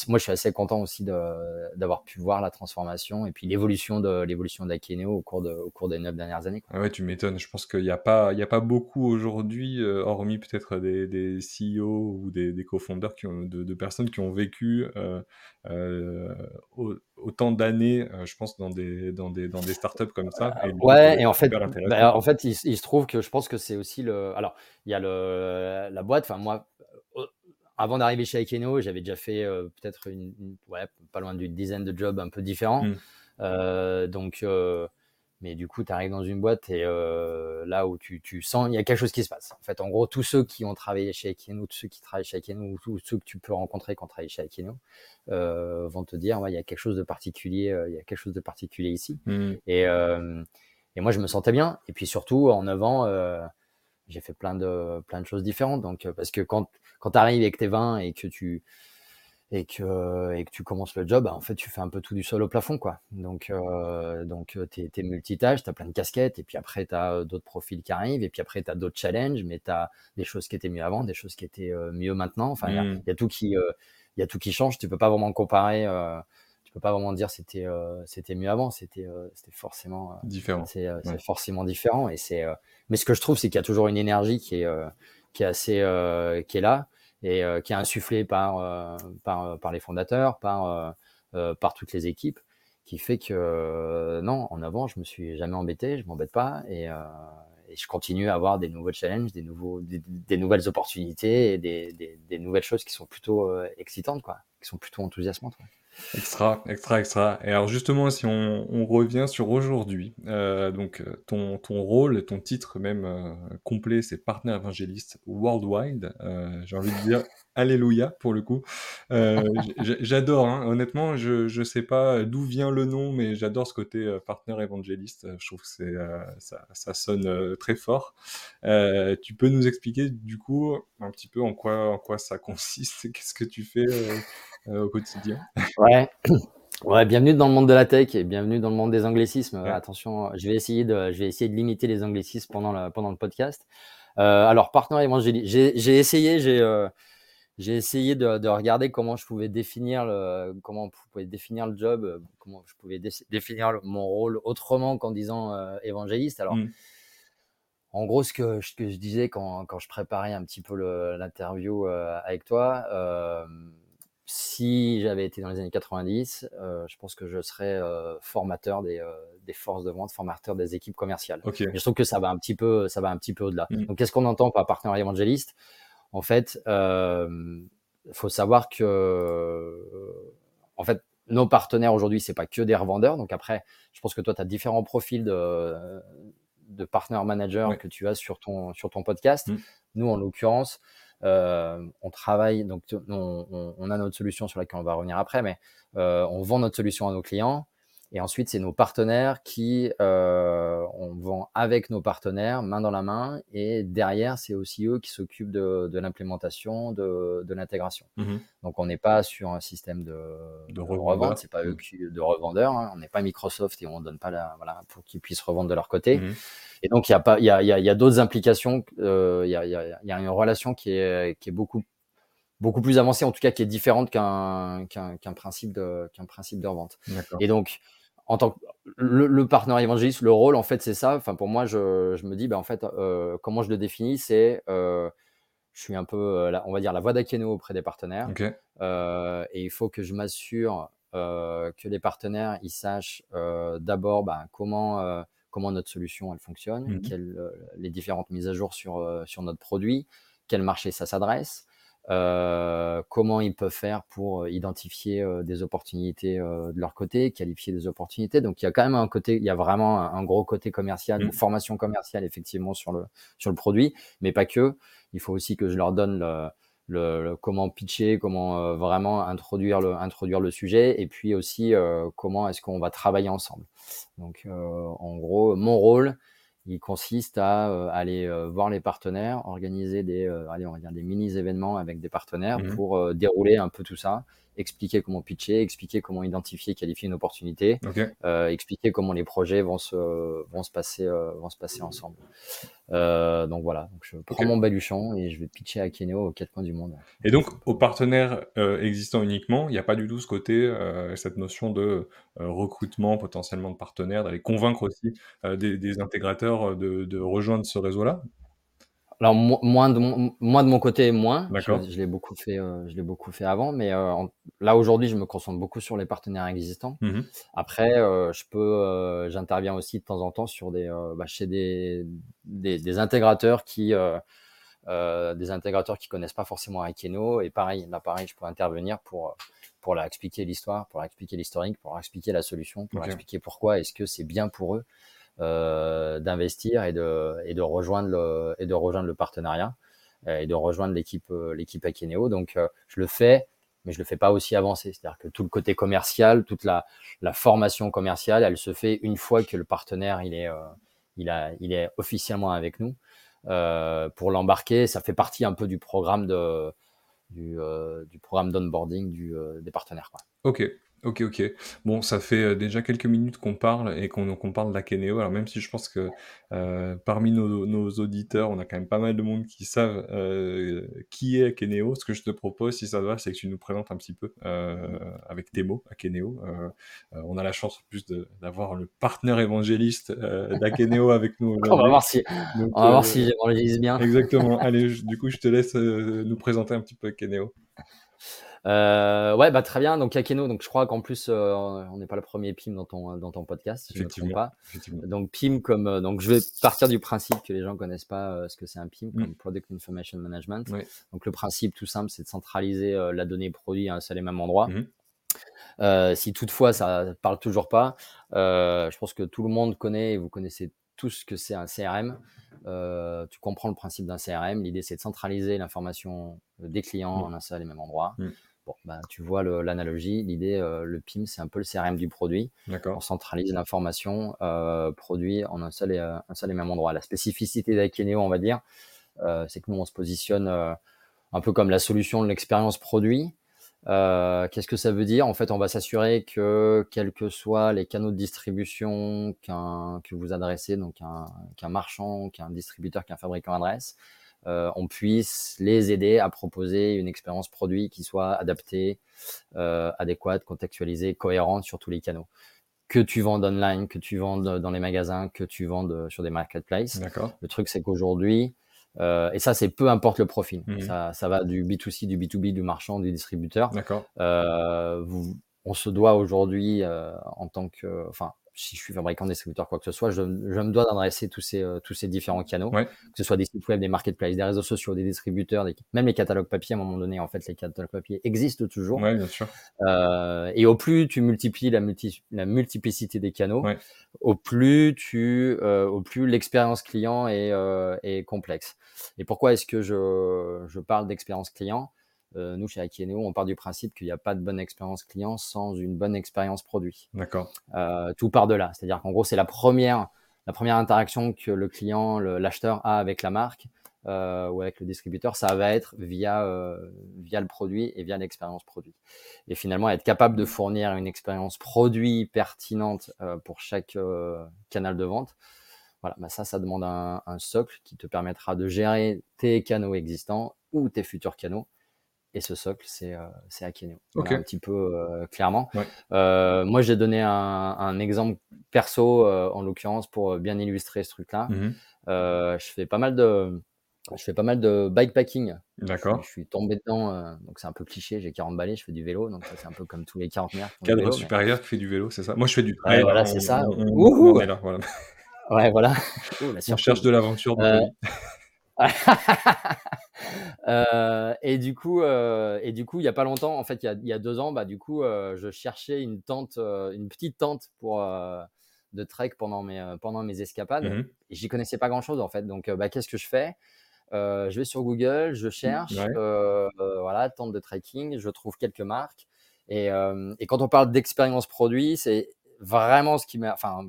[0.07, 4.21] moi, je suis assez content aussi d'avoir pu voir la transformation et puis l'évolution de
[4.21, 6.63] l'évolution d'Akeneo au cours de, au cours des neuf dernières années.
[6.71, 7.39] Ah ouais, tu m'étonnes.
[7.39, 10.77] Je pense qu'il n'y a pas, il y a pas beaucoup aujourd'hui, euh, hormis peut-être
[10.77, 15.21] des, des, CEO ou des, des co-founders qui ont, de, personnes qui ont vécu euh,
[15.69, 16.33] euh,
[17.17, 20.55] autant d'années, je pense, dans des, dans des, dans des startups comme ça.
[20.63, 21.49] Et ouais, et en fait,
[21.89, 24.35] bah, en fait, il, il, se trouve que je pense que c'est aussi le.
[24.35, 26.25] Alors, il y a le, la boîte.
[26.29, 26.67] Enfin, moi,
[27.77, 30.33] avant d'arriver chez Aikeno, j'avais déjà fait euh, peut-être une,
[30.67, 32.83] ouais, pas loin d'une dizaine de jobs un peu différents.
[32.83, 32.95] Mm.
[33.41, 34.87] Euh, donc, euh,
[35.41, 38.73] mais du coup, tu arrives dans une boîte et là où tu, tu sens, il
[38.73, 39.51] y a quelque chose qui se passe.
[39.51, 42.23] En fait, en gros, tous ceux qui ont travaillé chez Aikeno, tous ceux qui travaillent
[42.23, 44.77] chez Aikeno, ou tous ceux que tu peux rencontrer quand tu travailles chez Aikeno,
[45.27, 48.17] vont te dire, ouais, il y a quelque chose de particulier, il y a quelque
[48.17, 49.19] chose de particulier ici.
[49.25, 49.53] Mm.
[49.67, 51.79] Et, et moi, je me sentais bien.
[51.89, 53.05] Et puis surtout, en avant,
[54.07, 55.81] j'ai fait plein de, plein de choses différentes.
[55.81, 56.69] Donc, parce que quand
[56.99, 58.63] quand tu arrives avec tes 20 et que tu
[59.51, 62.01] et que, et que tu commences le job, bah, en fait, tu fais un peu
[62.01, 63.01] tout du sol au plafond, quoi.
[63.11, 66.85] Donc, euh, donc euh, tu es, multitâche, tu as plein de casquettes, et puis après,
[66.87, 69.59] tu as euh, d'autres profils qui arrivent, et puis après, tu as d'autres challenges, mais
[69.59, 72.49] tu as des choses qui étaient mieux avant, des choses qui étaient mieux maintenant.
[72.49, 73.15] Enfin, il y, a mmh.
[73.15, 74.77] tout qui, il y a tout qui change.
[74.79, 76.25] Tu peux pas vraiment comparer, tu
[76.75, 77.65] peux pas vraiment dire c'était
[78.05, 80.65] c'était mieux avant, c'était c'était forcément différent.
[80.65, 80.87] C'est
[81.19, 82.09] forcément différent.
[82.09, 82.45] Et c'est,
[82.89, 84.67] mais ce que je trouve, c'est qu'il y a toujours une énergie qui est,
[85.33, 86.87] qui est assez, qui est là
[87.25, 90.95] et euh, qui est insufflé par, euh, par, euh, par, les fondateurs, par,
[91.59, 92.39] par toutes les équipes,
[92.85, 96.85] qui fait que non, en avant, je me suis jamais embêté, je m'embête pas et,
[96.85, 101.91] et, je continue à avoir des nouveaux challenges, des, nouveaux, des, nouvelles opportunités et des,
[101.91, 105.57] des, nouvelles choses qui sont plutôt excitantes, quoi, qui sont plutôt enthousiasmantes.
[106.13, 107.39] Extra, extra, extra.
[107.43, 112.39] Et alors justement, si on, revient sur aujourd'hui, euh, donc euh, ton, ton rôle, ton
[112.39, 113.33] titre même euh,
[113.63, 116.13] complet, c'est partenaire évangéliste worldwide.
[116.65, 117.23] J'ai envie de dire
[117.55, 118.61] alléluia pour le coup.
[119.09, 120.67] j'adore, hein.
[120.67, 125.27] honnêtement, je ne sais pas d'où vient le nom, mais j'adore ce côté partenaire évangéliste.
[125.39, 125.97] Je trouve que
[126.39, 128.13] ça, ça, sonne très fort.
[128.63, 133.11] tu peux nous expliquer du coup un petit peu en quoi, en quoi ça consiste,
[133.13, 133.85] qu'est-ce que tu fais
[134.67, 135.39] au quotidien
[135.77, 136.09] Ouais.
[136.83, 139.63] Ouais, bienvenue dans le monde de la tech et bienvenue dans le monde des anglicismes.
[139.65, 143.11] Attention, je vais essayer de, je vais essayer de limiter les anglicismes pendant le, pendant
[143.11, 143.65] le podcast.
[144.19, 146.89] Euh, alors, partenaire évangélique, j'ai essayé, j'ai euh,
[147.57, 151.77] j'ai essayé de, de, regarder comment je pouvais définir le, comment je pouvais définir le
[151.77, 156.41] job, euh, comment je pouvais définir mon rôle autrement qu'en disant euh, évangéliste.
[156.41, 156.71] Alors, mmh.
[157.93, 160.75] en gros, ce que, ce que je disais quand, quand je préparais un petit peu
[161.17, 162.85] l'interview euh, avec toi,
[164.25, 168.81] si j'avais été dans les années 90, euh, je pense que je serais euh, formateur
[168.81, 169.11] des, euh,
[169.43, 171.41] des, forces de vente, formateur des équipes commerciales.
[171.43, 171.67] Okay.
[171.71, 173.67] je trouve que ça va un petit peu, ça va un petit peu au-delà.
[173.69, 173.85] Mmh.
[173.85, 175.55] Donc, qu'est-ce qu'on entend par partenaire évangéliste?
[176.11, 177.67] En fait, il
[178.13, 179.79] faut savoir que,
[180.77, 183.17] en fait, nos partenaires aujourd'hui, c'est pas que des revendeurs.
[183.17, 183.63] Donc après,
[183.93, 185.75] je pense que toi, tu as différents profils de,
[186.69, 189.49] de partner manager que tu as sur ton, sur ton podcast.
[189.49, 189.57] Mmh.
[189.95, 190.79] Nous, en l'occurrence,
[191.21, 195.57] on travaille, donc on, a notre solution sur laquelle on va revenir après, mais
[195.97, 197.67] euh, on vend notre solution à nos clients.
[198.15, 203.01] Et ensuite, c'est nos partenaires qui, euh, on vend avec nos partenaires, main dans la
[203.01, 203.41] main.
[203.51, 208.05] Et derrière, c'est aussi eux qui s'occupent de, l'implémentation, de, l'intégration.
[208.15, 210.17] Mmh donc, on n'est pas sur un système de,
[210.69, 211.37] de, revente.
[211.37, 212.71] C'est pas eux qui, de revendeurs.
[212.71, 212.91] Hein.
[212.95, 215.75] On n'est pas Microsoft et on donne pas la, voilà, pour qu'ils puissent revendre de
[215.75, 216.17] leur côté.
[216.17, 216.33] Mmh
[216.83, 218.85] et donc, il y a pas, il y a, il y a, d'autres implications.
[218.99, 221.83] Euh, il y, a, y a une relation qui est, qui est beaucoup
[222.61, 226.61] beaucoup plus avancée, en tout cas qui est différente qu'un qu'un principe de qu'un principe
[226.61, 226.97] de revente.
[227.39, 227.79] Et donc,
[228.27, 228.59] en tant que
[228.97, 231.15] le, le partenaire évangéliste, le rôle, en fait, c'est ça.
[231.15, 234.17] Enfin, pour moi, je, je me dis, ben, en fait, euh, comment je le définis,
[234.17, 235.09] c'est euh,
[235.73, 238.29] je suis un peu, euh, on va dire, la voix d'Akeno auprès des partenaires.
[238.81, 243.23] Euh, et il faut que je m'assure que les partenaires, ils sachent
[243.79, 248.73] d'abord ben, comment, comment notre solution, elle fonctionne, mmh quelles, les différentes mises à jour
[248.73, 250.07] sur, sur notre produit,
[250.49, 251.67] quel marché ça s'adresse,
[252.11, 257.73] euh, comment ils peuvent faire pour euh, identifier euh, des opportunités de leur côté, qualifier
[257.73, 258.41] des opportunités.
[258.41, 260.71] Donc il y a quand même un côté, il y a vraiment un, gros côté
[260.71, 261.33] commercial, une mmh.
[261.33, 263.05] formation commerciale effectivement sur le
[263.37, 264.77] sur le produit, mais pas que.
[265.13, 266.49] Il faut aussi que je leur donne le,
[267.23, 271.73] le, comment pitcher, comment vraiment introduire le introduire le sujet, et puis aussi
[272.15, 273.65] comment est-ce qu'on va travailler ensemble.
[274.17, 276.17] Donc en gros, mon rôle
[276.65, 281.37] il consiste à aller voir les partenaires, organiser des, allez, on va dire des mini
[281.37, 284.25] événements avec des partenaires Mmh pour dérouler un peu tout ça,
[284.57, 287.99] expliquer comment pitcher, expliquer comment identifier, qualifier une opportunité, OK.
[288.49, 289.95] expliquer comment les projets vont se
[290.51, 292.15] vont se passer vont se passer ensemble.
[292.89, 296.51] donc voilà, donc je prends mon baluchon et je vais pitcher à Keneo aux quatre
[296.51, 296.95] coins du monde.
[297.23, 300.73] Et donc aux partenaires, existants uniquement, il n'y a pas du tout ce côté,
[301.15, 302.07] cette notion de,
[302.37, 308.23] recrutement potentiellement de partenaires, d'aller convaincre aussi, des des intégrateurs, de de rejoindre ce réseau-là?
[309.21, 311.47] Alors moi moins de mon moi de mon côté, moins.
[311.49, 311.81] Je D'accord.
[311.89, 314.29] je l'ai beaucoup fait, heu, je l'ai beaucoup fait avant, mais en
[314.59, 316.97] là aujourd'hui, je me concentre beaucoup sur les partenaires existants.
[317.01, 317.23] Mmh mh.
[317.53, 322.05] Après, heu, je peux, j'interviens aussi de temps en temps sur des, bah, chez des
[322.43, 323.93] des des intégrateurs qui,
[324.87, 329.35] des intégrateurs qui connaissent pas forcément Akeno et pareil, là pareil, je peux intervenir pour,
[329.81, 333.07] pour leur expliquer l'histoire, pour leur expliquer l'historique, pour leur expliquer la solution, pour leur
[333.07, 334.85] expliquer pourquoi est-ce que c'est bien pour eux,
[335.39, 339.75] d'investir et de et de rejoindre le et de rejoindre le partenariat,
[340.27, 342.29] heu, et de rejoindre l'équipe, heu, l'équipe Akeneo.
[342.29, 343.47] Donc je le fais,
[343.85, 344.93] mais je le fais pas aussi avancé.
[344.93, 346.85] C'est-à-dire que tout le côté commercial, toute la
[347.21, 350.49] la formation commerciale, elle se fait une fois que le partenaire il est,
[351.17, 352.95] il a il est officiellement avec nous.
[354.15, 356.71] Pour l'embarquer, ça fait partie un peu du programme de
[357.31, 357.57] du,
[358.09, 360.21] du programme d'onboarding du, des partenaires, quoi.
[360.43, 360.63] OK.
[361.05, 361.43] OK, OK.
[361.85, 365.19] Bon, ça fait, heu, déjà quelques minutes qu'on parle et qu'on qu'on parle d'Akeneo.
[365.19, 366.09] Alors même si je pense que,
[366.51, 370.07] heu, parmi nos nos auditeurs, on a quand même pas mal de monde qui savent,
[370.11, 371.93] heu, qui est Akeneo.
[371.93, 373.97] Ce que je te propose, si ça te va, c'est que tu nous présentes un
[373.97, 374.33] petit peu,
[375.29, 376.41] avec tes mots, Akeneo.
[377.11, 381.49] On a la chance en plus de d'avoir le partenaire évangéliste, heu, d'Akeneo avec nous
[381.71, 381.89] On va aujourd'hui.
[381.89, 382.23] voir si
[382.55, 383.99] Donc on va voir si j'évangélise bien.
[383.99, 384.59] exactement.
[384.59, 387.53] Allez, du coup, je te laisse, nous présenter un petit peu Akeneo.
[388.67, 389.97] Heu, ouais, bah, très bien.
[389.97, 392.85] Donc Akeno, donc je crois qu'en plus, heu, on n'est pas le premier PIM dans
[392.85, 394.53] ton dans ton podcast, si je me trompe pas.
[395.07, 398.49] Donc PIM comme, heu, donc je vais partir du principe que les gens connaissent pas,
[398.49, 399.21] ce que c'est un PIM, Mmh.
[399.23, 400.67] comme Product Information Management.
[400.71, 400.79] Oui.
[401.13, 404.21] Donc le principe tout simple, c'est de centraliser, la donnée produit à un seul et
[404.21, 404.67] même endroit.
[404.67, 404.85] Mmh mh.
[405.81, 407.95] Heu, si toutefois ça parle toujours pas,
[408.33, 411.65] je pense que tout le monde connaît et vous connaissez tous ce que c'est un
[411.67, 412.17] CRM.
[413.29, 414.63] Tu comprends le principe d'un CRM.
[414.63, 417.23] L'idée, c'est de centraliser l'information des clients Mmh.
[417.23, 418.15] en un seul et même endroit.
[418.17, 418.29] Mmh.
[418.65, 420.23] Bon, bah, tu vois l'analogie.
[420.23, 422.49] L'idée, heu, le PIM, c'est un peu le CRM du produit.
[422.95, 426.91] On centralise l'information, heu, produit en un seul et heu, un seul et même endroit.
[426.93, 428.61] La spécificité d'Akeneo, on va dire,
[429.47, 433.33] c'est que nous, on se positionne, un peu comme la solution de l'expérience produit.
[433.85, 435.27] Qu'est-ce que ça veut dire?
[435.27, 440.33] En fait, on va s'assurer que, quels que soient les canaux de distribution que vous
[440.33, 443.95] adressez, donc qu'un qu'un marchand, qu'un distributeur, qu'un fabricant adresse,
[444.47, 448.99] heu, on puisse les aider à proposer une expérience produit qui soit adaptée,
[449.55, 452.27] heu, adéquate, contextualisée, cohérente sur tous les canaux.
[452.87, 456.29] Que tu vendes online, que tu vendes dans les magasins, que tu vendes sur des
[456.29, 456.99] marketplaces.
[456.99, 457.31] D'accord.
[457.41, 458.55] Le truc, c'est qu'aujourd'hui,
[458.99, 460.63] heu, et ça, c'est peu importe le profil.
[460.67, 460.81] Mmh mh.
[460.81, 463.71] Ça ça va du B2C, du B2B, du marchand, du distributeur.
[463.71, 464.05] D'accord.
[465.67, 469.85] On se doit aujourd'hui, en tant que enfin, si je suis fabricant, distributeur, quoi que
[469.85, 472.71] ce soit, je je me dois d'adresser tous ces, tous ces différents canaux.
[472.71, 472.85] Ouais.
[472.85, 476.05] Que ce soit des sites web, des marketplaces, des réseaux sociaux, des distributeurs, des même
[476.05, 479.01] les catalogues papier, à un moment donné, en fait, les catalogues papier existent toujours.
[479.01, 479.47] Ouais, bien sûr.
[479.81, 483.77] Heu, et au plus tu multiplies la multi la multiplicité des canaux, Ouais.
[484.21, 488.77] au plus tu, heu, au plus l'expérience client est, complexe.
[489.17, 491.91] Et pourquoi est-ce que je je parle d'expérience client?
[492.35, 495.03] Heu, nous, chez Akeneo, on part du principe qu'il y a pas de bonne expérience
[495.03, 497.09] client sans une bonne expérience produit.
[497.13, 497.51] D'accord.
[497.75, 498.71] Heu, tout part de là.
[498.73, 500.07] C'est-à-dire qu'en gros, c'est la première
[500.47, 503.65] la première interaction que le client, l'acheteur a avec la marque,
[504.07, 506.47] heu, ou avec le distributeur, ça va être via,
[507.17, 508.93] via le produit et via l'expérience produit.
[509.47, 513.11] Et finalement, être capable de fournir une expérience produit pertinente,
[513.43, 513.97] pour chaque,
[514.69, 515.35] canal de vente,
[516.01, 519.95] voilà, bah, ça, ça demande un un socle qui te permettra de gérer tes canaux
[519.95, 521.67] existants ou tes futurs canaux.
[522.35, 523.15] Et ce socle, c'est,
[523.49, 523.97] c'est Akeneo.
[524.13, 525.69] Voilà un petit peu, heu, clairement.
[525.73, 525.87] Ouais.
[526.11, 528.37] Heu, moi, j'ai donné un un exemple
[528.71, 531.47] perso, heu, en l'occurrence pour, bien illustrer ce truc-là.
[531.49, 531.71] Mmh
[532.07, 533.61] je fais pas mal de
[534.15, 535.55] je fais pas mal de bikepacking.
[535.79, 536.21] D'accord.
[536.23, 539.03] je suis tombé dedans, donc c'est un peu cliché, j'ai 40 balais, je fais du
[539.03, 541.21] vélo, donc c'est un peu comme tous les quarantenaires qui font du Cadre vélo, mais
[541.21, 542.35] supérieur qui fait du vélo, c'est ça?
[542.35, 543.63] Moi, je fais du trail, voilà, hein, c'est ça.
[543.67, 544.79] on là, voilà.
[545.49, 545.93] Ouais, voilà.
[546.41, 547.55] Ouh, On cherche de l'aventure
[550.67, 553.83] Heu, et du coup, heu, et du coup, il y a pas longtemps, en fait,
[553.83, 556.21] il y a il y a 2 ans, bah, du coup, heu, je cherchais une
[556.21, 558.01] tente, une petite tente pour,
[558.93, 561.09] de trek pendant mes, pendant mes escapades mh.
[561.29, 562.43] et j'y connaissais pas grand-chose, en fait.
[562.47, 563.55] Donc, bah, qu'est-ce que je fais?
[564.13, 566.19] Je vais sur Google, je cherche, Ouais.
[566.77, 569.27] voilà, tente de trekking, je trouve quelques marques
[569.69, 569.87] et
[570.39, 573.85] et quand on parle d'expérience produit, c'est vraiment ce qui m'a enfin,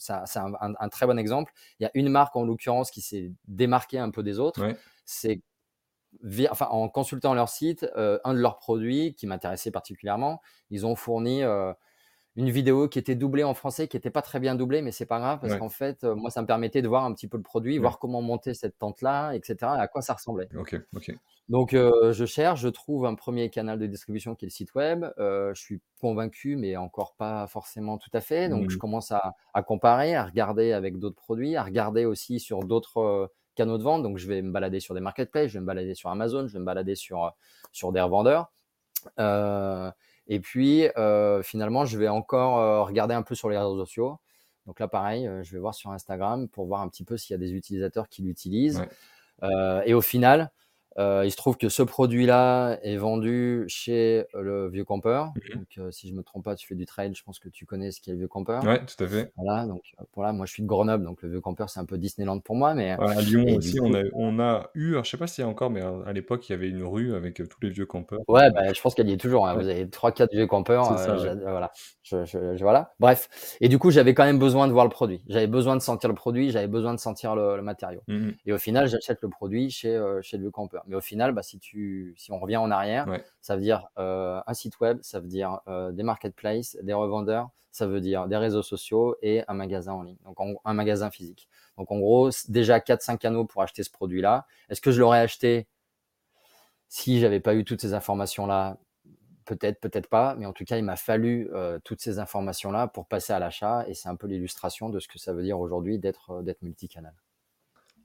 [0.00, 1.52] c'est un, un, très bon exemple.
[1.78, 4.66] Il y a une marque en l'occurrence qui s'est démarquée un peu des autres.
[5.04, 5.42] C'est
[6.50, 11.42] enfin, en consultant leur site, un de leurs produits qui m'intéressait particulièrement, ils ont fourni
[12.40, 15.06] une vidéo qui était doublée en français, qui n'était pas très bien doublée, mais c'est
[15.06, 17.42] pas grave parce qu'en fait, moi, ça me permettait de voir un petit peu le
[17.42, 20.48] produit, voir comment monter cette tente-là, etc., et à quoi ça ressemblait.
[20.56, 21.12] Ok, ok.
[21.48, 25.04] Donc, je cherche, je trouve un premier canal de distribution qui est le site web.
[25.18, 28.48] je suis convaincu, mais encore pas forcément tout à fait.
[28.48, 28.78] Donc, je mmh.
[28.78, 33.78] commence à, à, comparer, à regarder avec d'autres produits, à regarder aussi sur d'autres canaux
[33.78, 34.02] de vente.
[34.02, 36.54] Donc, je vais me balader sur des marketplaces, je vais me balader sur Amazon, je
[36.54, 37.32] vais me balader sur,
[37.72, 38.50] sur des revendeurs.
[39.18, 39.90] Euh,
[40.32, 44.20] et puis, euh, finalement, je vais encore euh, regarder un peu sur les réseaux sociaux.
[44.64, 47.34] Donc là, pareil, euh, je vais voir sur Instagram pour voir un petit peu s'il
[47.34, 48.84] y a des utilisateurs qui l'utilisent.
[49.84, 50.52] et au final,
[50.98, 55.26] euh, il se trouve que ce produit-là est vendu chez euh, le Vieux Campeur.
[55.26, 57.48] Mmh donc, euh, si je me trompe pas, tu fais du trail, je pense que
[57.48, 58.64] tu connais ce qu'est le Vieux Campeur.
[58.64, 59.32] Ouais, tout à fait.
[59.36, 59.82] Voilà, donc
[60.14, 62.56] voilà, moi je suis de Grenoble, donc le Vieux Campeur c'est un peu Disneyland pour
[62.56, 65.42] moi, mais à Lyon aussi, on a, on a eu, alors, je sais pas s'il
[65.42, 67.86] y a encore, mais à l'époque il y avait une rue avec tous les vieux
[67.86, 68.20] campeurs.
[68.28, 69.46] Ouais, bah, je pense qu'elle y est toujours.
[69.46, 69.54] Hein.
[69.54, 70.98] Vous avez trois, quatre vieux campeurs.
[70.98, 71.70] Ça, voilà.
[72.02, 72.92] Je, je, voilà.
[72.98, 73.28] Bref.
[73.60, 75.22] Et du coup, j'avais quand même besoin de voir le produit.
[75.28, 78.00] J'avais besoin de sentir le produit, j'avais besoin de sentir le, matériau.
[78.08, 80.84] Mmh et au final, j'achète le produit chez, chez le Vieux Campeur.
[80.90, 81.60] Mais au final, bah, si
[82.16, 83.08] si on revient en arrière,
[83.40, 87.50] ça veut dire euh, un site web, ça veut dire euh, des marketplaces, des revendeurs,
[87.70, 91.48] ça veut dire des réseaux sociaux et un magasin en ligne, donc un magasin physique.
[91.78, 94.46] Donc en gros, déjà 4-5 canaux pour acheter ce produit-là.
[94.68, 95.68] Est-ce que je l'aurais acheté
[96.88, 98.78] si j'avais pas eu toutes ces informations-là?
[99.44, 103.06] Peut-être, peut-être pas, mais en tout cas, il m'a fallu euh, toutes ces informations-là pour
[103.06, 105.98] passer à l'achat, et c'est un peu l'illustration de ce que ça veut dire aujourd'hui
[105.98, 107.14] d'être d'être multicanal.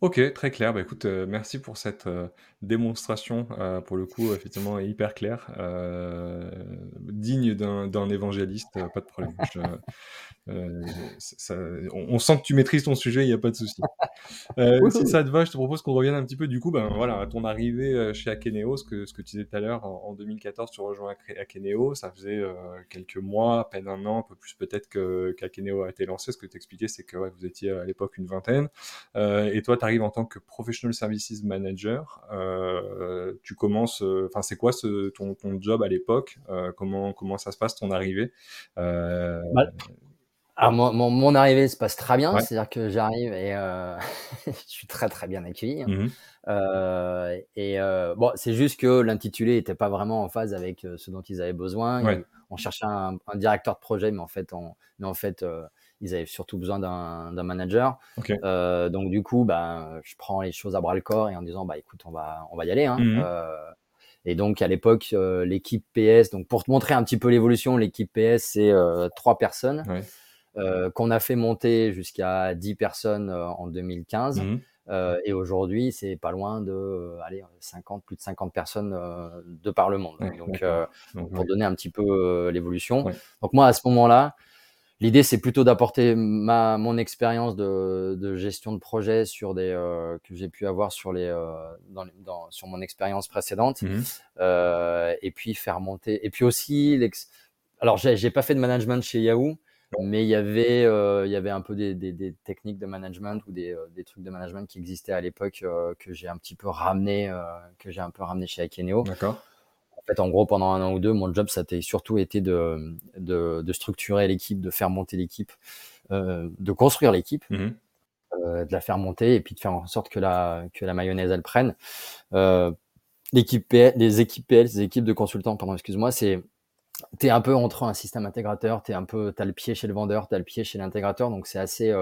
[0.02, 0.74] OK, très clair.
[0.74, 2.28] Bah, écoute, euh, merci pour cette, euh,
[2.62, 5.52] démonstration, euh, pour le coup, effectivement, hyper claire,
[7.00, 9.36] digne d'un d'un évangéliste, pas de problème.
[10.48, 13.82] on sent que tu maîtrises ton sujet, il y a pas de souci.
[14.58, 16.90] si ça te va, je te propose qu'on revienne un petit peu, du coup, ben,
[16.96, 19.86] voilà, à ton arrivée, chez Akeneo, ce que ce que tu disais tout à l'heure,
[19.86, 22.42] en 2014, tu rejoins Akeneo, ça faisait,
[22.90, 26.32] quelques mois, à peine un an, un peu plus peut-être que qu'Akeneo a été lancé.
[26.32, 28.70] Ce que tu expliquais, c'est que, vous étiez à l'époque une vingtaine,
[29.16, 32.22] et toi, arrive en tant que professional services manager.
[32.32, 37.14] Euh, tu commences, euh, enfin, c'est quoi ce, ton, ton, job à l'époque euh, Comment
[37.14, 38.32] comment ça se passe ton arrivée
[38.76, 38.84] bah,
[40.58, 43.52] alors mon, mon, arrivée se passe très bien, c'est-à-dire que j'arrive et
[44.48, 45.84] je suis très très bien accueilli.
[45.84, 45.88] Hein.
[45.88, 46.10] Mmh
[47.56, 47.78] et
[48.16, 51.54] bon, c'est juste que l'intitulé n'était pas vraiment en phase avec ce dont ils avaient
[51.54, 52.24] besoin.
[52.50, 55.44] on cherchait un, un, directeur de projet, mais en fait, on, mais en fait,
[56.02, 57.98] ils avaient surtout besoin d'un manager.
[58.44, 61.42] Euh, donc du coup, bah, je prends les choses à bras le corps et en
[61.42, 62.86] disant, bah écoute, on va, on va y aller.
[62.86, 62.98] Hein.
[63.00, 63.72] Mmh euh,
[64.28, 67.78] et donc à l'époque, euh, l'équipe PS, donc pour te montrer un petit peu l'évolution,
[67.78, 68.74] l'équipe PS c'est
[69.16, 69.84] trois personnes
[70.96, 74.42] qu'on a fait monter jusqu'à 10 personnes en 2015.
[74.42, 74.60] Mmh
[75.26, 78.96] et aujourd'hui, c'est pas loin de allez, 50, plus de 50 personnes
[79.46, 80.18] de par le monde.
[80.38, 80.64] donc,
[81.14, 83.04] pour donner un petit peu l'évolution.
[83.42, 84.36] Donc moi, à ce moment-là,
[85.02, 90.18] L'idée, c'est plutôt d'apporter ma mon expérience de, de, gestion de projet sur des euh,
[90.24, 91.54] que j'ai pu avoir sur les, euh,
[91.90, 94.02] dans, dans, sur mon expérience précédente, mmh
[94.40, 96.26] euh, et puis faire monter.
[96.26, 96.98] Et puis aussi,
[97.82, 99.58] alors j'ai pas fait de management chez Yahoo,
[100.00, 100.84] mais il y avait
[101.26, 104.24] il y avait un peu des, des, des, techniques de management ou des, des trucs
[104.24, 105.66] de management qui existaient à l'époque
[106.00, 107.34] que j'ai un petit peu ramené
[107.80, 109.04] que j'ai un peu ramené chez Akeneo.
[109.04, 109.44] D'accord
[110.08, 112.96] fait, en gros, pendant un an ou deux, mon job, ça a surtout été de,
[113.18, 115.52] de, de structurer l'équipe, de faire monter l'équipe,
[116.12, 117.70] euh, de construire l'équipe, mmh
[118.44, 120.94] euh, de la faire monter et puis de faire en sorte que la, que la
[120.94, 121.74] mayonnaise, elle prenne.
[122.34, 122.70] Euh,
[123.32, 126.44] l'équipe les équipes PL, les équipes de consultants, pardon, excuse-moi, c'est
[127.20, 129.88] tu es un peu entre un système intégrateur, tu un peu as le pied chez
[129.88, 131.94] le vendeur, tu as le pied chez l'intégrateur, donc c'est assez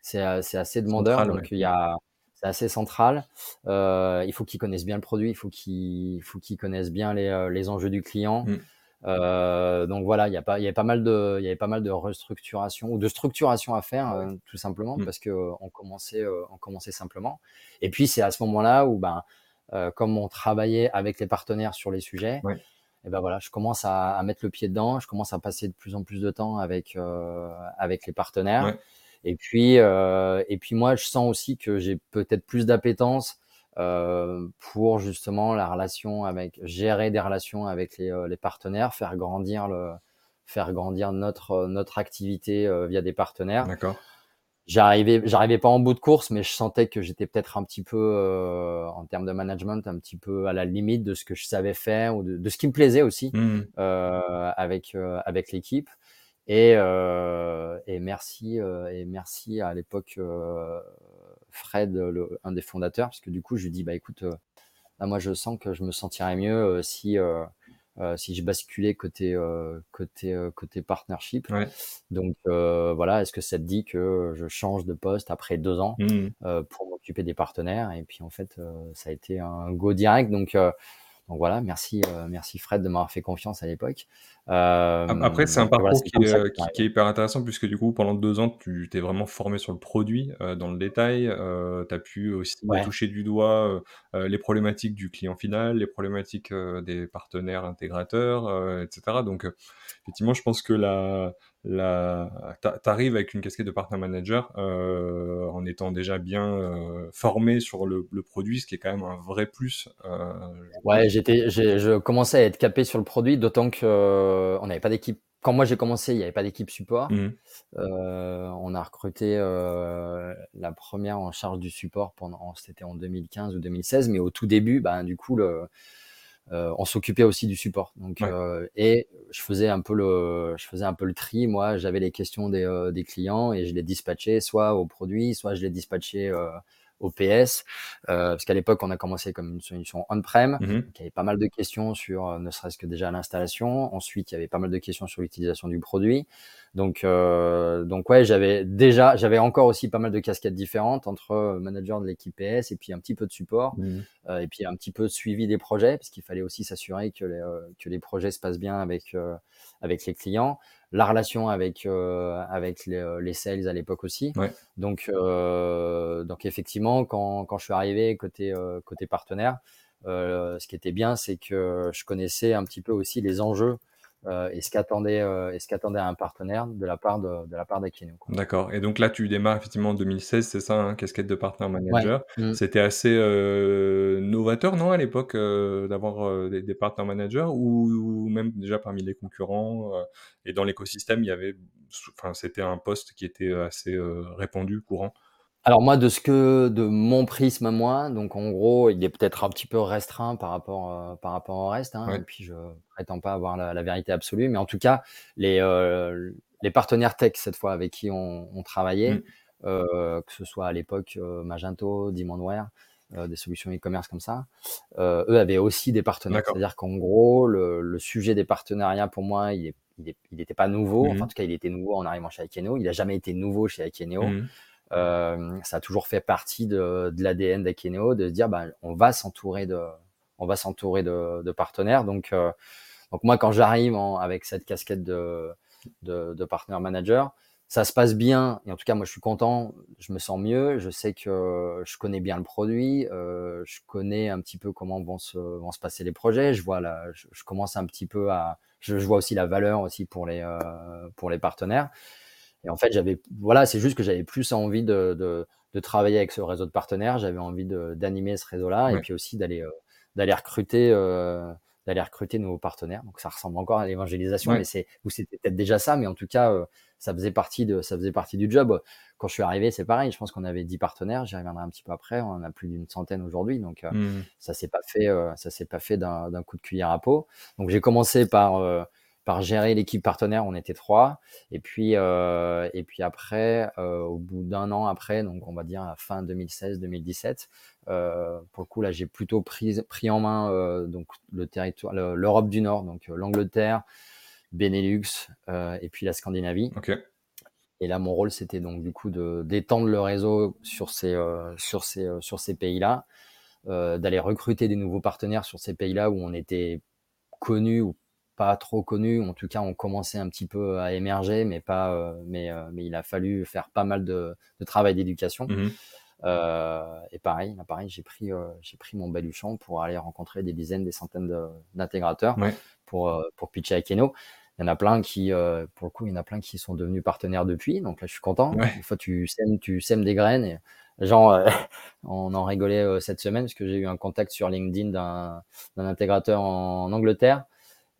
[0.00, 1.26] c'est assez demandeur.
[1.26, 1.96] donc il y a
[2.42, 3.26] c'est assez central.
[3.66, 7.48] Euh, il faut qu'ils connaissent bien le produit, il faut qu'ils connaissent bien les, euh,
[7.50, 8.44] les, enjeux du client.
[8.44, 8.58] Mm.
[9.04, 11.48] Euh, donc voilà, il y a pas il y avait pas mal de il y
[11.48, 15.04] avait pas mal de restructuration ou de structuration à faire euh, tout simplement mm.
[15.04, 17.40] parce que on commençait on commençait simplement.
[17.80, 19.22] Et puis c'est à ce moment-là où ben
[19.94, 22.42] comme on travaillait avec les partenaires sur les sujets,
[23.04, 25.66] et ben voilà, je commence à, à, mettre le pied dedans, je commence à passer
[25.66, 26.96] de plus en plus de temps avec
[27.78, 28.76] avec les partenaires.
[29.24, 33.38] Et puis, euh, et puis moi, je sens aussi que j'ai peut-être plus d'appétence
[33.78, 39.16] euh, pour justement la relation avec gérer des relations avec les, euh, les partenaires, faire
[39.16, 39.92] grandir le,
[40.44, 43.66] faire grandir notre notre activité euh, via des partenaires.
[43.66, 43.96] D'accord.
[44.66, 47.82] J'arrivais, j'arrivais pas en bout de course, mais je sentais que j'étais peut-être un petit
[47.82, 51.34] peu euh, en termes de management, un petit peu à la limite de ce que
[51.34, 53.60] je savais faire ou de, de ce qui me plaisait aussi mmh.
[53.78, 55.90] euh, avec avec l'équipe.
[56.48, 60.18] Et, euh, et merci et merci à l'époque
[61.50, 65.06] Fred, le, un des fondateurs, parce que du coup je lui dis bah écoute, là,
[65.06, 67.18] moi je sens que je me sentirais mieux si
[67.98, 71.48] euh, si je basculais côté euh, côté euh, côté partnership.
[71.50, 71.68] Ouais.
[72.10, 75.96] Donc voilà, est-ce que ça te dit que je change de poste après deux ans
[75.98, 76.28] Mmh.
[76.70, 77.92] pour m'occuper des partenaires?
[77.92, 78.58] Et puis en fait,
[78.94, 80.30] ça a été un go direct.
[80.30, 80.56] Donc
[81.32, 84.06] donc voilà, merci, merci Fred de m'avoir fait confiance à l'époque.
[84.46, 87.42] Après, c'est un voilà, parcours qui est, ça euh, que qui qui est hyper intéressant
[87.42, 90.70] puisque du coup, pendant 2 ans, tu t'es vraiment formé sur le produit, heu, dans
[90.70, 91.24] le détail.
[91.88, 92.82] Tu as pu aussi Ouais.
[92.82, 93.82] toucher du doigt,
[94.14, 96.52] les problématiques du client final, les problématiques,
[96.84, 99.22] des partenaires intégrateurs, heu, et cetera.
[99.22, 99.46] Donc,
[100.02, 101.32] effectivement, je pense que la
[101.64, 107.60] la tu avec une casquette de partner manager, heu, en étant déjà bien, heu, formé
[107.60, 110.10] sur le le produit, ce qui est quand même un vrai plus, je
[110.84, 114.80] Ouais, j'étais, je commençais à être capé sur le produit, d'autant que euh, on n'avait
[114.80, 115.20] pas d'équipe.
[115.40, 117.10] Quand moi j'ai commencé, il n'y avait pas d'équipe support.
[117.10, 117.30] Mmh
[117.78, 123.54] Euh, on a recruté euh, la première en charge du support pendant, c'était en 2015
[123.56, 125.66] ou 2016, mais au tout début, ben, du coup, le,
[126.50, 127.92] euh, on s'occupait aussi du support.
[127.96, 128.28] Donc, Ouais.
[128.28, 131.46] euh, et je faisais un peu le, je faisais un peu le tri.
[131.46, 135.34] Moi, j'avais les questions des, euh, des clients et je les dispatchais soit au produit,
[135.34, 136.30] soit je les dispatchais
[137.02, 137.64] euh, au PS.
[138.08, 140.58] Euh, parce qu'à l'époque, on a commencé comme une solution on-prem.
[140.60, 143.94] Donc, il y avait pas mal de questions sur, euh, ne serait-ce que déjà l'installation.
[143.94, 146.26] Ensuite, il y avait pas mal de questions sur l'utilisation du produit.
[146.74, 151.58] Donc, euh, donc ouais, j'avais déjà, j'avais encore aussi pas mal de casquettes différentes entre
[151.60, 153.76] manager de l'équipe PS et puis un petit peu de support
[154.30, 157.10] euh, et puis un petit peu de suivi des projets parce qu'il fallait aussi s'assurer
[157.10, 157.42] que les,
[157.78, 159.14] que les projets se passent bien avec
[159.82, 160.58] avec les clients,
[160.92, 164.32] la relation avec euh, avec les, euh, les sales à l'époque aussi.
[164.36, 164.52] Ouais.
[164.76, 169.58] Donc euh, donc effectivement quand quand je suis arrivé côté euh, côté partenaire,
[170.06, 173.78] euh, ce qui était bien c'est que je connaissais un petit peu aussi les enjeux
[174.52, 177.80] et ce qu'attendait euh, qu'attendait un partenaire de la part de, de la part
[178.18, 178.34] quoi.
[178.34, 181.66] D'accord et donc là, tu démarres effectivement en 2016, c'est ça, hein, casquette de partner
[181.66, 181.80] Ouais.
[181.80, 182.24] manager.
[182.38, 182.52] Mm.
[182.52, 188.52] C'était assez, heu, novateur, non, à l'époque, d'avoir, des des partner managers ou ou même
[188.52, 189.92] déjà parmi les concurrents,
[190.44, 191.56] et dans l'écosystème, il y avait
[192.16, 193.98] enfin, c'était un poste qui était, assez,
[194.38, 195.12] répandu, courant?
[195.64, 199.08] Alors moi, de ce que de mon prisme à moi, donc en gros, il est
[199.08, 202.18] peut-être un petit peu restreint par rapport, heu, par rapport au reste, hein, Ouais.
[202.18, 202.54] et puis je
[202.90, 205.02] prétends pas avoir la la vérité absolue, mais en tout cas,
[205.36, 209.22] les, heu, les partenaires tech cette fois avec qui on on travaillait, Mmh.
[209.64, 212.68] heu, que ce soit à l'époque, Magento, Demandware,
[213.28, 214.46] des solutions e-commerce comme ça,
[214.98, 216.42] eux avaient aussi des partenaires.
[216.46, 220.40] C'est-à-dire qu'en gros, le le sujet des partenariats pour moi, il est il est il
[220.40, 221.10] était pas nouveau.
[221.12, 222.76] Enfin, Mmh en tout cas, il était nouveau en arrivant chez Akeneo.
[222.78, 224.34] Il a jamais été nouveau chez Akeneo.
[224.34, 224.48] Mmh
[224.92, 229.12] Euh, ça a toujours fait partie de, l'ADN d'Akeneo de se dire bah, on va
[229.12, 229.80] s'entourer de
[230.38, 232.04] on va s'entourer de, partenaires.
[232.04, 232.52] Donc euh,
[233.10, 235.50] donc moi quand j'arrive avec cette casquette de
[236.02, 237.32] de, partner manager
[237.68, 238.60] ça se passe bien.
[238.66, 239.74] Et en tout cas moi je suis content.
[239.98, 240.78] Je me sens mieux.
[240.78, 243.06] Je sais que je connais bien le produit.
[243.10, 246.52] Euh, je connais un petit peu comment vont se vont se passer les projets.
[246.54, 250.04] Je vois là je, commence un petit peu à je, vois aussi la valeur aussi
[250.04, 250.44] pour les
[251.16, 251.90] pour les partenaires
[252.64, 256.16] et en fait, j'avais, voilà, c'est juste que j'avais plus envie de, de, de travailler
[256.18, 257.18] avec ce réseau de partenaires.
[257.18, 259.70] J'avais envie d'animer ce réseau-là et puis aussi d'aller, euh,
[260.16, 261.52] d'aller recruter, euh,
[261.86, 263.02] d'aller recruter de nouveaux partenaires.
[263.04, 264.58] Donc ça ressemble encore à l'évangélisation, Ouais.
[264.58, 266.64] mais c'est, ou c'était peut-être déjà ça, mais en tout cas, euh,
[266.98, 268.80] ça faisait partie de, ça faisait partie du job.
[269.18, 270.12] Quand je suis arrivé, c'est pareil.
[270.12, 271.24] Je pense qu'on avait 10 partenaires.
[271.26, 272.20] J'y reviendrai un petit peu après.
[272.20, 273.58] On en a plus d'une centaine aujourd'hui.
[273.58, 274.22] Donc, euh, Mmh.
[274.38, 277.26] ça s'est pas fait, euh, ça s'est pas fait d'un coup de cuillère à peau.
[277.58, 278.86] Donc j'ai commencé par
[279.24, 280.44] par gérer l'équipe partenaire.
[280.46, 281.20] On était trois.
[281.50, 285.62] Et puis euh, et puis après, euh, au bout d'un an après, donc on va
[285.64, 287.48] dire à fin 2016-2017,
[287.88, 292.14] euh, pour le coup là, j'ai plutôt pris pris en main donc le territoire, le-
[292.14, 293.82] l'Europe du Nord, donc l'Angleterre,
[294.52, 296.70] Benelux et puis la Scandinavie.
[297.80, 301.16] Et là, mon rôle, c'était donc du coup de d'étendre le réseau sur ces
[301.56, 303.06] sur ces sur ces pays-là,
[303.66, 306.80] d'aller recruter des nouveaux partenaires sur ces pays-là où on était
[307.40, 307.96] connu ou
[308.36, 309.22] pas trop connu.
[309.26, 312.64] En tout cas, on commençait un petit peu à émerger, mais pas euh, mais euh,
[312.72, 315.46] mais il a fallu faire pas mal de, de travail d'éducation.
[315.48, 315.68] Mmh
[316.24, 320.42] Euh, et pareil, là, pareil, j'ai pris euh, j'ai pris mon baluchon pour aller rencontrer
[320.44, 322.54] des dizaines, des centaines de- d'intégrateurs Ouais.
[322.86, 324.12] pour euh, pour pitcher à Keno.
[324.58, 325.32] Il y en a plein qui,
[325.74, 327.80] pour le coup, il y en a plein qui sont devenus partenaires depuis.
[327.80, 328.54] Donc là, je suis content.
[328.54, 328.70] Ouais.
[328.76, 330.44] Des fois, tu sèmes, tu sèmes des graines.
[330.44, 330.58] Et,
[331.06, 331.38] genre,
[332.04, 335.42] on en rigolait cette semaine parce que j'ai eu un contact sur LinkedIn d'un
[335.76, 337.44] d'un intégrateur en, en Angleterre.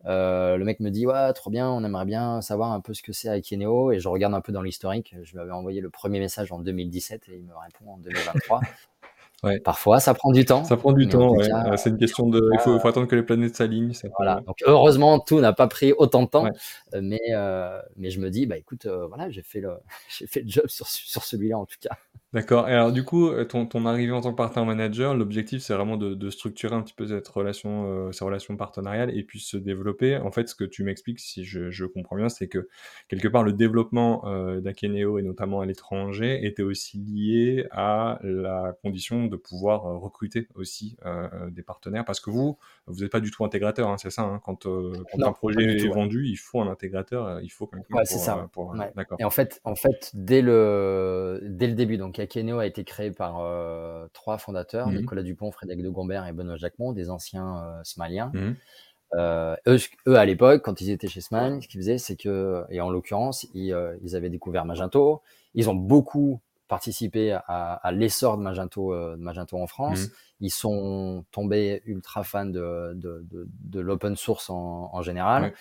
[0.05, 3.01] Euh, le mec me dit ouais trop bien on aimerait bien savoir un peu ce
[3.01, 5.15] que c'est Akeneo et je regarde un peu dans l'historique.
[5.23, 8.61] Je lui avais envoyé le premier message en 2017 et il me répond en 2023
[9.63, 10.63] Parfois, ça prend du temps.
[10.63, 11.35] Ça prend du temps,
[11.75, 12.49] c'est une question de.
[12.53, 13.93] Il faut, attendre que les planètes s'alignent.
[14.17, 14.41] Voilà.
[14.45, 16.47] Donc, heureusement, tout n'a pas pris autant de temps.
[16.93, 17.19] Mais,
[17.97, 19.71] mais je me dis, bah écoute, voilà, j'ai fait, le,
[20.09, 21.97] fait le job sur, sur celui-là en tout cas.
[22.33, 22.67] D'accord.
[22.67, 25.75] Et alors, du coup, euh, ton, ton arrivée en tant que partenaire manager, l'objectif, c'est
[25.75, 29.39] vraiment de, de structurer un petit peu cette relation, euh, ces relations partenariales et puis
[29.39, 30.17] se développer.
[30.17, 32.67] En fait, ce que tu m'expliques, si je, je comprends bien, c'est que
[33.07, 38.75] quelque part, le développement euh, d'Akeneo et notamment à l'étranger était aussi lié à la
[38.81, 43.19] condition de pouvoir euh, recruter aussi euh, des partenaires parce que vous, vous n'êtes pas
[43.19, 44.23] du tout intégrateur, hein, c'est ça.
[44.23, 48.05] Hein, quand, quand un projet est vendu, il faut un intégrateur, il faut quelqu'un ouais,
[48.05, 48.47] c'est ça.
[48.51, 49.17] Pour, D'accord.
[49.19, 53.11] Et en fait, en fait, dès le dès le début, donc Akeneo a été créé
[53.11, 57.57] par euh, trois fondateurs, mmh Nicolas Dupont, Frédéric de Gombert et Benoît Jacquemont, des anciens
[57.57, 58.31] euh, Smaliens.
[58.33, 58.53] Mmh
[59.15, 62.81] euh, eux, à l'époque, quand ils étaient chez Smile, ce qu'ils faisaient, c'est que, et
[62.81, 63.71] en l'occurrence, ils,
[64.15, 65.21] avaient découvert Magento.
[65.53, 66.41] Ils ont beaucoup
[66.73, 70.07] participé à, l'essor de Magento, de Magento en France.
[70.07, 70.11] Mmh
[70.43, 75.53] ils sont tombés ultra fans de, de, l'open source en, général.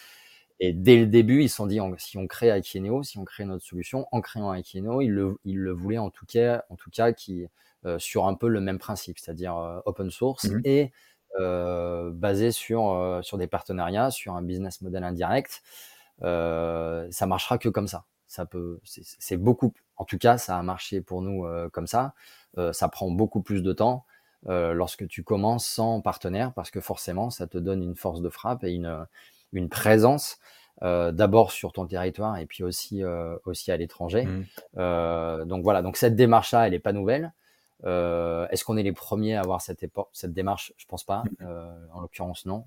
[0.59, 3.45] Et dès le début, ils se sont dit, si on crée Aikeneo, si on crée
[3.45, 6.91] notre solution, en créant Aikeneo, ils le, ils le voulaient en tout cas, en tout
[6.91, 7.47] cas qui,
[7.85, 10.93] euh, sur un peu le même principe, c'est-à-dire euh, open source mmh et
[11.39, 15.63] euh, basé sur, sur des partenariats, sur un business model indirect.
[16.21, 18.05] ça marchera que comme ça.
[18.33, 22.15] Ça peut, c'est beaucoup, en tout cas, ça a marché pour nous comme ça.
[22.73, 24.07] ça prend beaucoup plus de temps.
[24.47, 28.65] lorsque tu commences sans partenaire, parce que forcément, ça te donne une force de frappe
[28.65, 29.07] et une,
[29.53, 30.39] une présence
[30.83, 34.25] euh, d'abord sur ton territoire et puis aussi euh, aussi à l'étranger.
[34.25, 34.45] Mmh.
[34.79, 37.33] Euh, donc voilà, donc cette démarche-là, elle n'est pas nouvelle.
[37.85, 40.73] Est-ce qu'on est les premiers à avoir cette, cette démarche?
[40.77, 41.25] Je pense pas.
[41.41, 41.47] Mmh.
[41.93, 42.65] en l'occurrence, non.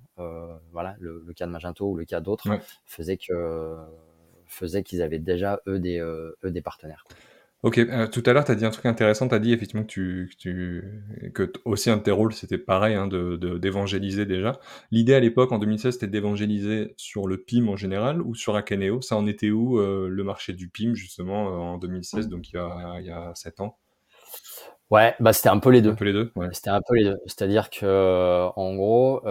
[0.73, 2.49] voilà, le, cas de Magento ou le cas d'autres
[2.85, 3.77] faisait que
[4.55, 7.05] faisait qu'ils avaient déjà eux des eux des partenaires.
[7.65, 9.81] Ok, euh, tout à l'heure, tu as dit un truc intéressant, tu as dit effectivement
[9.81, 14.27] que, tu, que, tu, que aussi un de tes rôles, c'était pareil, hein, de, d'évangéliser
[14.27, 14.59] déjà.
[14.91, 19.01] L'idée à l'époque, en 2016, c'était d'évangéliser sur le PIM en général ou sur Akeneo?
[19.01, 22.55] Ça en était où euh, le marché du PIM, justement, euh, en 2016, donc il
[22.55, 23.79] y a, il y a 7 ans?
[24.91, 25.93] Ouais, bah c'était un peu les deux.
[25.93, 26.49] Un peu les deux, ouais.
[26.51, 27.17] C'était un peu les deux.
[27.25, 29.21] C'est-à-dire que, en gros,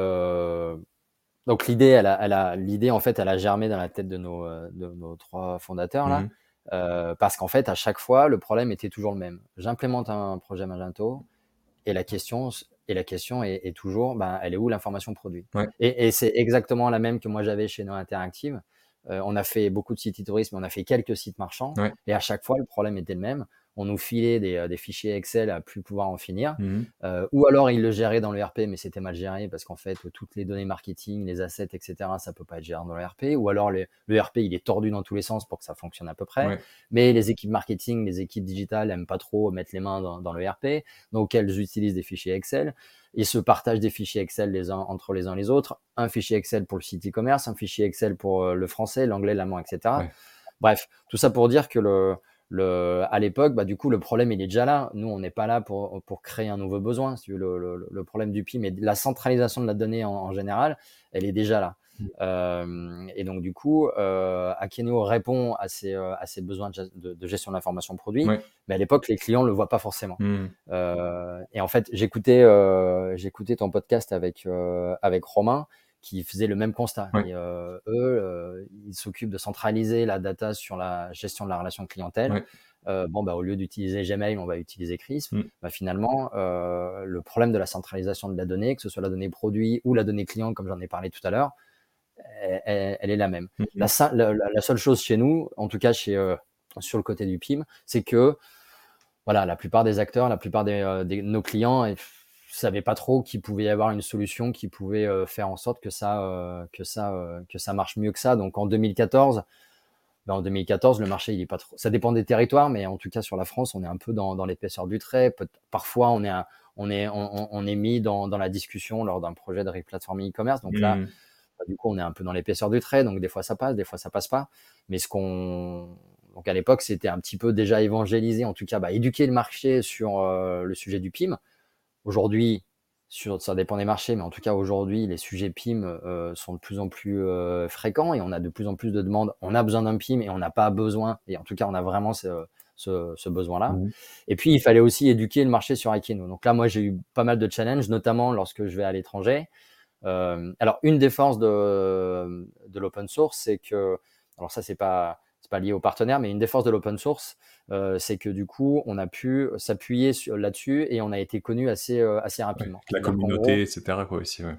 [1.47, 4.09] donc l'idée, elle a, elle a, l'idée en fait, elle a germé dans la tête
[4.09, 6.21] de nos, de nos trois fondateurs là.
[6.21, 6.31] Mmh
[6.73, 9.41] euh, parce qu'en fait, à chaque fois, le problème était toujours le même.
[9.57, 11.27] J'implémente un projet Magento
[11.87, 12.49] et la question,
[12.89, 15.47] et la question est, toujours, ben, elle est où l'information produit
[15.81, 18.61] Et, et c'est exactement la même que moi j'avais chez No Interactive.
[19.11, 21.75] Euh, on a fait beaucoup de sites tourisme, on a fait quelques sites marchands,
[22.07, 23.45] et à chaque fois, le problème était le même
[23.77, 27.27] on nous filait des, euh, des, fichiers Excel à plus pouvoir en finir, mmh euh,
[27.33, 29.99] ou alors ils le géraient dans le RP, mais c'était mal géré parce qu'en fait
[30.13, 33.37] toutes les données marketing, les assets, etc., ça peut pas être géré dans le RP,
[33.37, 36.09] ou alors le RP il est tordu dans tous les sens pour que ça fonctionne
[36.09, 36.59] à peu près,
[36.91, 40.49] mais les équipes marketing, les équipes digitales aiment pas trop mettre les mains dans, le
[40.49, 42.75] RP, donc elles utilisent des fichiers Excel.
[43.17, 46.37] Ils se partagent des fichiers Excel les uns entre les uns les autres, un fichier
[46.37, 50.09] Excel pour le site e-commerce, un fichier Excel pour euh, le français, l'anglais, l'allemand, etc.
[50.61, 52.17] Bref, tout ça pour dire que le,
[52.55, 54.91] le, à l'époque, bah, du coup, le problème, il est déjà là.
[54.95, 57.17] Nous, on n'est pas là pour, pour créer un nouveau besoin.
[57.17, 60.79] Si le, le, le, problème du PIM et la centralisation de la donnée en, général,
[61.13, 61.75] elle est déjà là.
[61.99, 62.07] Mmh.
[62.21, 67.15] Euh, et donc, du coup, euh, Akeneo répond à ces, euh, à ces besoins de,
[67.15, 68.25] de, gestion de l'information produit,
[68.69, 70.17] mais à l'époque, les clients ne le voient pas forcément.
[70.21, 70.47] Mmh.
[70.71, 72.45] Euh, et en fait, j'écoutais
[73.57, 74.47] ton podcast avec,
[75.03, 75.67] avec Romain
[76.05, 77.11] qui faisaient le même constat.
[77.27, 81.59] Et, euh, eux, euh, ils s'occupent de centraliser la data sur la gestion de la
[81.59, 82.45] relation clientèle.
[82.87, 85.33] Euh, bon, bah, au lieu d'utiliser Gmail, on va utiliser Crisp.
[85.33, 85.43] Mm.
[85.63, 89.31] Bah, finalement, le problème de la centralisation de la donnée, que ce soit la donnée
[89.31, 91.53] produit ou la donnée client, comme j'en ai parlé tout à l'heure,
[92.37, 93.49] elle, elle, est la même.
[93.59, 93.65] Mm.
[93.75, 96.35] La, la, la, seule chose chez nous, en tout cas chez,
[96.79, 98.37] sur le côté du PIM, c'est que
[99.25, 101.87] voilà, la plupart des acteurs, la plupart des nos clients,
[102.51, 105.83] savais pas trop qu'il pouvait y avoir une solution qui pouvait euh, faire en sorte
[105.83, 108.37] que ça, euh, que ça, euh, que ça marche mieux que ça.
[108.37, 109.43] Donc en 2014,
[110.27, 111.77] ben en 2014, le marché il est pas trop.
[111.77, 114.13] Ça dépend des territoires, mais en tout cas sur la France, on est un peu
[114.13, 115.35] dans, dans l'épaisseur du trait.
[115.71, 116.33] parfois, on est,
[116.77, 120.31] on est, on, on, est mis dans, dans la discussion lors d'un projet de replatforming
[120.31, 120.63] e-commerce.
[120.63, 121.09] Donc là, mmh.
[121.59, 123.05] bah, du coup, on est un peu dans l'épaisseur du trait.
[123.05, 124.49] Donc des fois ça passe, des fois ça passe pas.
[124.89, 125.89] Mais ce qu'on
[126.35, 129.33] donc à l'époque, c'était un petit peu déjà évangélisé, en tout cas, bah, éduquer le
[129.33, 131.39] marché sur le sujet du PIM.
[132.05, 132.65] Aujourd'hui,
[133.09, 136.55] sur, ça dépend des marchés, mais en tout cas aujourd'hui, les sujets PIM euh, sont
[136.55, 139.33] de plus en plus euh, fréquents et on a de plus en plus de demandes.
[139.41, 141.75] On a besoin d'un PIM et on n'a pas besoin, et en tout cas on
[141.75, 143.71] a vraiment ce, ce, ce besoin-là.
[143.71, 143.91] Mmh.
[144.29, 146.27] Et puis il fallait aussi éduquer le marché sur Aikeno.
[146.27, 149.49] Donc là, moi j'ai eu pas mal de challenges, notamment lorsque je vais à l'étranger.
[150.05, 153.97] Euh, alors une des forces de, de l'open source, c'est que,
[154.39, 156.97] alors ça c'est pas c'est pas lié aux partenaires, mais une des forces de l'open
[156.97, 157.37] source,
[157.99, 162.01] c'est que du coup, on a pu s'appuyer là-dessus et on a été connu assez,
[162.01, 162.81] assez rapidement.
[162.91, 163.83] la communauté, etc.
[164.09, 164.57] Quoi, aussi, ouais.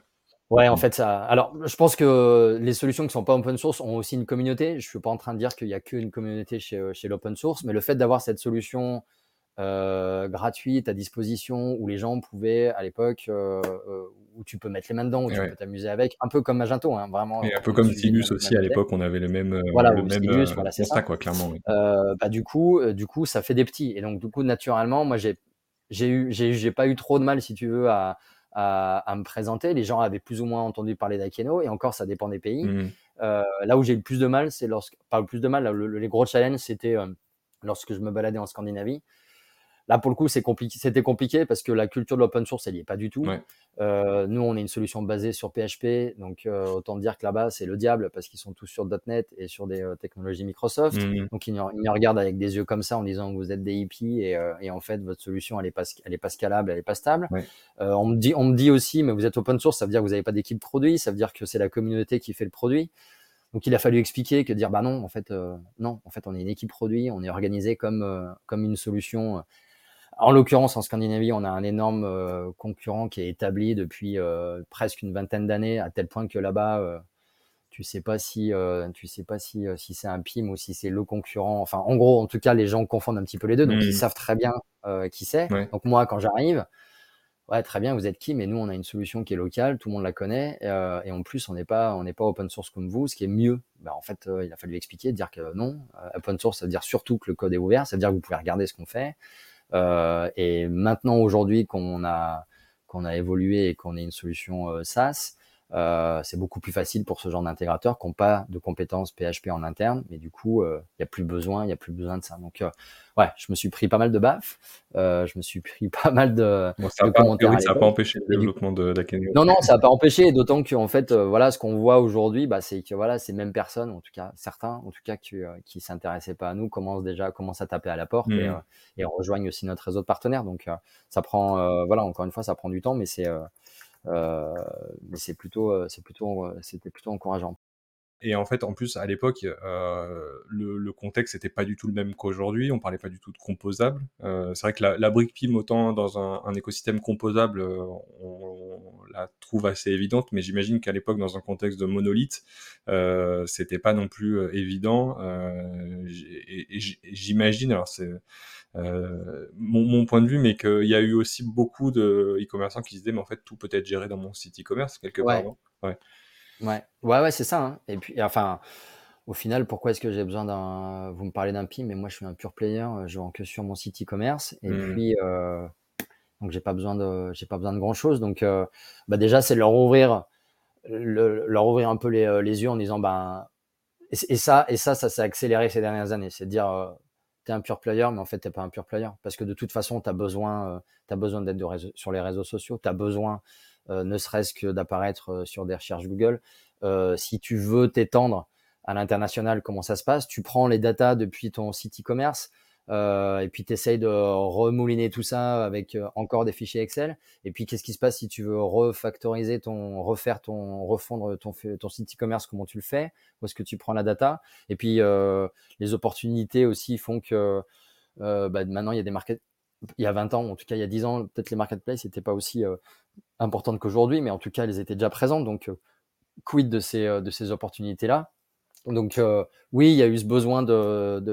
[0.52, 1.24] Ouais, en fait, ça.
[1.24, 4.80] Alors, je pense que les solutions qui sont pas open source ont aussi une communauté.
[4.80, 7.08] Je suis pas en train de dire qu'il y a qu'une communauté chez, euh, chez
[7.08, 9.02] l'open source, mais le fait d'avoir cette solution
[9.60, 13.62] euh, gratuite à disposition où les gens pouvaient à l'époque euh,
[14.36, 16.58] où tu peux mettre les mains dedans, où tu peux t'amuser avec, un peu comme
[16.58, 17.44] Magento, hein, vraiment.
[17.44, 20.24] Et un peu comme Sinus aussi à l'époque, on avait le même, voilà, le même
[20.54, 21.54] voilà, constat, quoi, clairement.
[21.68, 23.94] bah, du coup, du coup, ça fait des petits.
[23.96, 25.38] Et donc, du coup, naturellement, moi, j'ai
[25.92, 28.18] j'ai eu, j'ai pas eu trop de mal, si tu veux, à,
[28.56, 29.74] à, me présenter.
[29.74, 32.66] Les gens avaient plus ou moins entendu parler d'Akeno, et encore, ça dépend des pays.
[32.66, 32.90] Mmh.
[33.22, 35.48] Euh, là où j'ai eu le plus de mal, c'est lorsque, pas le plus de
[35.48, 37.08] mal, les gros challenges, c'était euh,
[37.64, 39.02] lorsque je me baladais en Scandinavie.
[39.88, 42.74] Là, pour le coup, compliqué, c'était compliqué parce que la culture de l'open source, elle
[42.74, 43.26] n'y est pas du tout.
[43.80, 47.52] Euh, nous, on est une solution basée sur PHP, donc euh, autant dire que là-bas,
[47.52, 50.98] c'est le diable parce qu'ils sont tous sur .NET et sur des euh, technologies Microsoft.
[50.98, 53.64] Mmh donc, ils nous, regardent avec des yeux comme ça en disant que vous êtes
[53.64, 56.72] des hippies et, et en fait, votre solution, elle n'est pas, elle est pas scalable,
[56.72, 57.30] elle n'est pas stable.
[57.78, 60.00] on, me dit, on me dit aussi, mais vous êtes open source, ça veut dire
[60.00, 62.46] que vous n'avez pas d'équipe produit, ça veut dire que c'est la communauté qui fait
[62.46, 62.90] le produit.
[63.54, 65.34] Donc il a fallu expliquer que dire bah non en fait
[65.80, 69.46] non en fait on est une équipe produit on est organisé comme comme une solution
[70.18, 74.62] en l'occurrence, en Scandinavie, on a un énorme euh, concurrent qui est établi depuis euh,
[74.70, 77.00] presque une vingtaine d'années, à tel point que là-bas, euh,
[77.70, 78.54] tu sais pas si,
[78.94, 81.60] tu sais pas si, si c'est un PIM ou si c'est le concurrent.
[81.60, 83.82] Enfin, en gros, en tout cas, les gens confondent un petit peu les deux, donc
[83.82, 83.92] ils mmh.
[83.92, 84.54] savent très bien
[85.12, 85.50] qui c'est.
[85.74, 86.66] Donc moi, quand j'arrive,
[87.50, 89.78] ouais, très bien, vous êtes qui Mais nous, on a une solution qui est locale,
[89.78, 92.50] tout le monde la connaît, et en plus, on n'est pas, on n'est pas open
[92.50, 93.60] source comme vous, ce qui est mieux.
[93.82, 95.82] Bah, en fait, il a fallu expliquer, dire que non,
[96.14, 98.14] open source, ça veut dire surtout que le code est ouvert, ça veut dire que
[98.14, 99.18] vous pouvez regarder ce qu'on fait.
[99.74, 102.46] Euh, et maintenant, aujourd'hui, qu'on a,
[102.88, 105.36] qu'on a évolué et qu'on ait une solution euh, SaaS,
[105.76, 109.50] euh, c'est beaucoup plus facile pour ce genre d'intégrateurs qui n'ont pas de compétences PHP
[109.52, 112.18] en interne, mais du coup, il n'y a plus besoin, il y a plus besoin
[112.18, 112.38] de ça.
[112.38, 112.64] Donc,
[113.18, 114.60] ouais, je me suis pris pas mal de baffes,
[114.96, 117.60] je me suis pris pas mal de, ça commentaires.
[117.62, 119.28] ça n'a pas empêché le développement de d'Academy.
[119.36, 122.62] Non, non, ça n'a pas empêché, d'autant qu'en fait, voilà, ce qu'on voit aujourd'hui, bah,
[122.62, 125.82] c'est que voilà, ces mêmes personnes, en tout cas certains, en tout cas qui, qui
[125.82, 128.62] s'intéressaient pas à nous, commencent déjà commencent à taper à la porte et, mmh.
[128.98, 130.44] et, rejoignent aussi notre réseau de partenaires.
[130.44, 130.70] Donc,
[131.10, 133.42] ça prend, voilà, encore une fois, ça prend du temps, mais c'est euh,
[134.08, 137.58] mais c'est plutôt, euh, c'est plutôt, euh, c'était plutôt encourageant.
[138.22, 141.94] Et en fait, en plus, à l'époque, le, le, contexte n'était pas du tout le
[141.94, 142.72] même qu'aujourd'hui.
[142.72, 144.02] On parlait pas du tout de composable.
[144.22, 148.82] c'est vrai que la, la, brique PIM, autant dans un, un écosystème composable, on,
[149.14, 152.44] la trouve assez évidente, mais j'imagine qu'à l'époque, dans un contexte de monolithe,
[152.88, 155.18] euh, c'était pas non plus évident.
[156.08, 158.10] et j'imagine, alors c'est
[158.78, 162.96] euh, mon, point de vue, mais qu'il y a eu aussi beaucoup de e-commerçants qui
[162.96, 165.46] se disaient, mais en fait, tout peut être géré dans mon site e-commerce quelque part.
[165.46, 165.98] Ouais.
[166.62, 166.84] ouais.
[167.02, 167.64] Ouais, ouais, c'est ça.
[167.64, 167.80] Hein.
[167.88, 168.60] Et puis, enfin,
[169.28, 171.12] au final, pourquoi est-ce que j'ai besoin d'un.
[171.12, 172.82] Vous me parlez d'un PIM, mais moi, je suis un pur player.
[172.82, 174.58] Euh, je vends que sur mon site e-commerce.
[174.62, 174.94] Et mmh.
[174.94, 175.68] puis, euh,
[176.42, 178.20] donc, j'ai pas besoin de, j'ai pas besoin de grand chose.
[178.20, 178.44] Donc,
[179.08, 180.26] bah, déjà, c'est leur ouvrir,
[180.90, 183.48] leur ouvrir un peu les, les, yeux en disant, ben,
[184.12, 186.30] et, ça, et ça, ça s'est accéléré ces dernières années.
[186.30, 186.98] C'est de dire,
[187.46, 189.10] tu es un pure player, mais en fait, tu pas un pure player.
[189.24, 190.80] Parce que de toute façon, tu as besoin, euh,
[191.10, 193.42] as besoin d'être sur les réseaux sociaux, tu as besoin,
[193.90, 196.42] euh, ne serait-ce que d'apparaître euh, sur des recherches Google.
[197.18, 198.48] si tu veux t'étendre
[198.84, 200.28] à l'international, comment ça se passe?
[200.28, 202.52] Tu prends les datas depuis ton site e-commerce,
[202.90, 207.18] euh, et puis tu essayes de remouliner tout ça avec euh, encore des fichiers Excel.
[207.44, 211.54] Et puis qu'est-ce qui se passe si tu veux refactoriser ton, refaire ton, refondre ton,
[211.90, 213.12] site e-commerce, comment tu le fais?
[213.42, 214.42] Où est-ce que tu prends la data?
[214.70, 215.48] Et puis euh,
[215.80, 217.62] les opportunités aussi font que
[218.18, 219.42] bah, maintenant il y a des market.
[219.98, 221.58] Il y a 20 ans, en tout cas il y a 10 ans, peut-être les
[221.58, 222.64] marketplaces n'étaient pas aussi
[223.40, 225.44] importantes qu'aujourd'hui, mais en tout cas elles étaient déjà présentes.
[225.44, 225.70] Donc
[226.44, 228.32] quid de ces, de ces opportunités-là?
[228.86, 229.20] Donc
[229.74, 230.64] oui, il y a eu ce besoin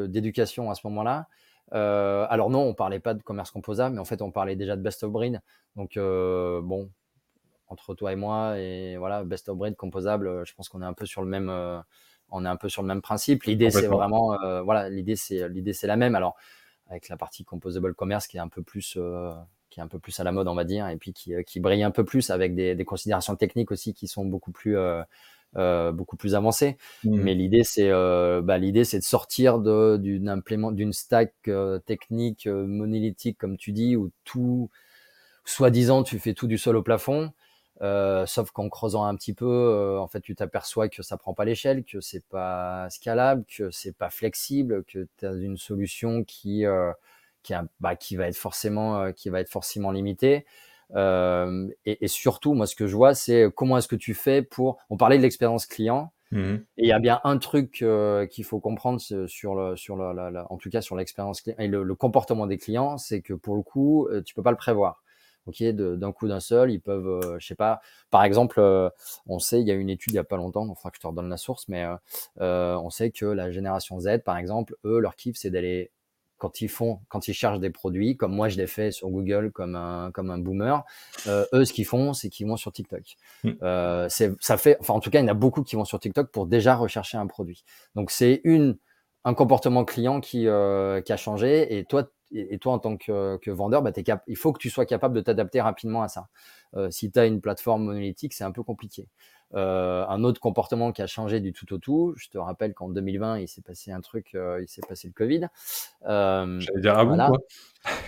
[0.09, 1.29] d'éducation de, à ce moment-là.
[1.73, 4.77] Euh, alors non, on parlait pas de commerce composable, mais en fait, on parlait déjà
[4.77, 5.41] de best of breed.
[5.77, 6.91] Donc euh, bon,
[7.69, 10.87] entre toi et moi, et voilà, best of breed composable, euh, je pense qu'on est
[10.87, 11.51] un peu sur le même,
[12.31, 13.45] on est un peu sur le même principe.
[13.45, 16.15] L'idée, c'est vraiment, voilà, l'idée, c'est l'idée, c'est la même.
[16.15, 16.37] Alors
[16.89, 18.99] avec la partie composable commerce qui est un peu plus
[19.71, 21.59] qui est un peu plus à la mode, on va dire, et puis qui, qui
[21.59, 24.77] brille un peu plus avec des, des considérations techniques aussi qui sont beaucoup plus
[25.57, 26.79] euh, beaucoup plus avancé.
[27.05, 27.17] Mmh.
[27.23, 32.47] Mais l'idée, c'est euh, bah, l'idée, c'est de sortir d'une implément d'une stack euh, technique
[32.47, 34.71] monolithique, comme tu dis, où tout,
[35.45, 37.33] soi-disant, tu fais tout du sol au plafond.
[37.81, 41.85] sauf qu'en creusant un petit peu, en fait, tu t'aperçois que ça prend pas l'échelle,
[41.85, 46.65] que c'est pas scalable, que c'est pas flexible, que tu as une solution qui
[47.43, 50.47] qui, a, bah, qui va être forcément qui va être forcément limitée.
[50.95, 54.43] Euh, et, et, surtout, moi, ce que je vois, c'est comment est-ce que tu fais
[54.43, 54.79] pour.
[54.91, 56.13] On parlait de l'expérience client.
[56.33, 59.97] Mmh Et il y a bien un truc euh, qu'il faut comprendre sur le, sur
[59.97, 62.97] le, la, la- en tout cas sur l'expérience client et le, le comportement des clients,
[62.97, 65.03] c'est que pour le coup, euh, tu peux pas le prévoir.
[65.47, 67.81] Ok, d'un coup d'un seul, ils peuvent, euh, je sais pas.
[68.11, 68.89] Par exemple, euh,
[69.27, 70.91] on sait, il y a une étude il y a pas longtemps, donc il faudra
[70.93, 71.97] que je te redonne la source, mais euh,
[72.41, 75.91] euh, on sait que la génération Z, par exemple, eux, leur kiff, c'est d'aller
[76.43, 79.53] quand ils font, quand ils cherchent des produits, comme moi je l'ai fait sur Google
[79.53, 80.83] comme un, comme un boomer,
[81.29, 83.17] euh, eux ce qu'ils font, c'est qu'ils vont sur TikTok.
[83.45, 83.51] Mm.
[83.63, 85.85] Euh, c'est, ça fait, enfin en tout cas, il y en a beaucoup qui vont
[85.85, 87.63] sur TikTok pour déjà rechercher un produit.
[87.95, 88.77] Donc c'est une,
[89.23, 92.97] un comportement client qui, euh, qui a changé et toi, et et toi en tant
[92.97, 96.09] que, que vendeur, bah, cap- il faut que tu sois capable de t'adapter rapidement à
[96.09, 96.29] ça.
[96.75, 99.09] Euh, si tu as une plateforme monolithique, c'est un peu compliqué.
[99.55, 102.89] Euh, un autre comportement qui a changé du tout au tout, je te rappelle qu'en
[102.89, 105.49] 2020, il s'est passé un truc, euh, il s'est passé le Covid.
[106.61, 107.39] J'allais dire à vous, quoi.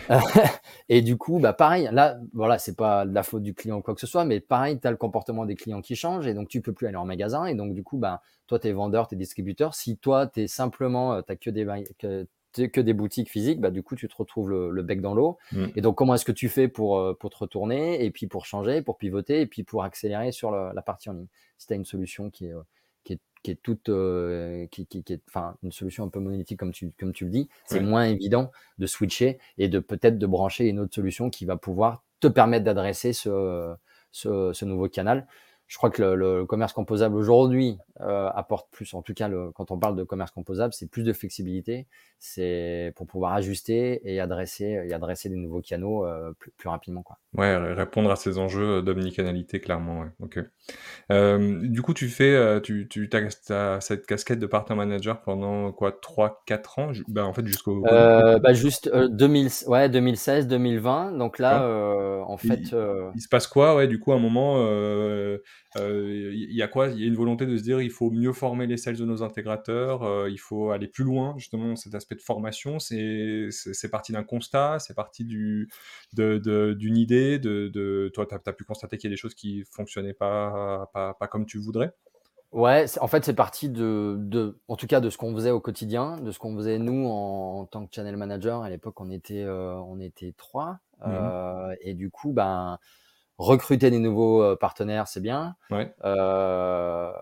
[0.88, 3.82] et du coup, bah pareil, là, voilà, c'est pas de la faute du client ou
[3.82, 6.32] quoi que ce soit, mais pareil, tu as le comportement des clients qui change et
[6.32, 7.44] donc tu peux plus aller en magasin.
[7.46, 9.74] Et donc, du coup, bah, toi, tu es vendeur, tu es distributeur.
[9.74, 12.26] Si toi, tu es simplement, tu que des, que,
[12.60, 15.38] que des boutiques physiques, bah, du coup, tu te retrouves le, le bec dans l'eau.
[15.52, 15.66] Mm.
[15.76, 18.46] Et donc, comment est-ce que tu fais pour, euh, pour te retourner et puis pour
[18.46, 21.26] changer, pour pivoter et puis pour accélérer sur le- la partie en ligne?
[21.58, 22.62] Si tu as une solution qui est, euh,
[23.04, 26.20] qui est, qui est toute, euh, qui, qui, qui est, enfin, une solution un peu
[26.20, 30.18] monolithique comme tu, comme tu le dis, c'est moins évident de switcher et de peut-être
[30.18, 33.74] de brancher une autre solution qui va pouvoir te permettre d'adresser ce,
[34.12, 35.26] ce, ce nouveau canal.
[35.66, 39.50] Je crois que le, le commerce composable aujourd'hui euh, apporte plus, en tout cas le,
[39.52, 41.86] quand on parle de commerce composable, c'est plus de flexibilité,
[42.18, 47.02] c'est pour pouvoir ajuster et adresser, et adresser des nouveaux canaux euh, plus, plus rapidement.
[47.02, 47.18] Quoi.
[47.34, 50.00] Ouais, répondre à ces enjeux d'omnicanalité, clairement.
[50.20, 50.28] Ouais.
[51.10, 55.72] Euh, du coup, tu fais, euh, tu, tu as, cette casquette de partner manager pendant
[55.72, 56.92] quoi, 3-4 ans?
[57.08, 57.84] Bah, En fait, jusqu'au.
[57.86, 61.12] Euh, bah juste euh, 2000, ouais, 2016, 2020.
[61.12, 64.16] Donc là, euh, en Il- fait, euh, Il se passe quoi, ouais, du coup, à
[64.16, 64.56] un moment,
[65.76, 66.88] euh, euh, il y a quoi?
[66.88, 69.04] Il y a une volonté de se dire, il faut mieux former les sales de
[69.04, 73.50] nos intégrateurs, euh, il faut aller plus loin, justement, cet aspect de formation, c'est
[73.90, 75.68] parti d'un constat, c'est parti du-
[76.12, 79.20] de- de- d'une idée, de, de- toi, tu as, pu constater qu'il y a des
[79.20, 81.92] choses qui fonctionnaient pas, pas, pas comme tu voudrais?
[82.52, 85.58] Ouais, en fait, c'est parti de, de, en tout cas, de ce qu'on faisait au
[85.60, 88.62] quotidien, de ce qu'on faisait nous en, en tant que channel manager.
[88.62, 90.78] À l'époque, on était, euh, on était trois.
[91.04, 92.78] Euh, et du coup, ben,
[93.38, 95.56] recruter des nouveaux euh, partenaires, c'est bien.
[95.70, 95.92] Ouais.
[96.04, 97.12] Euh,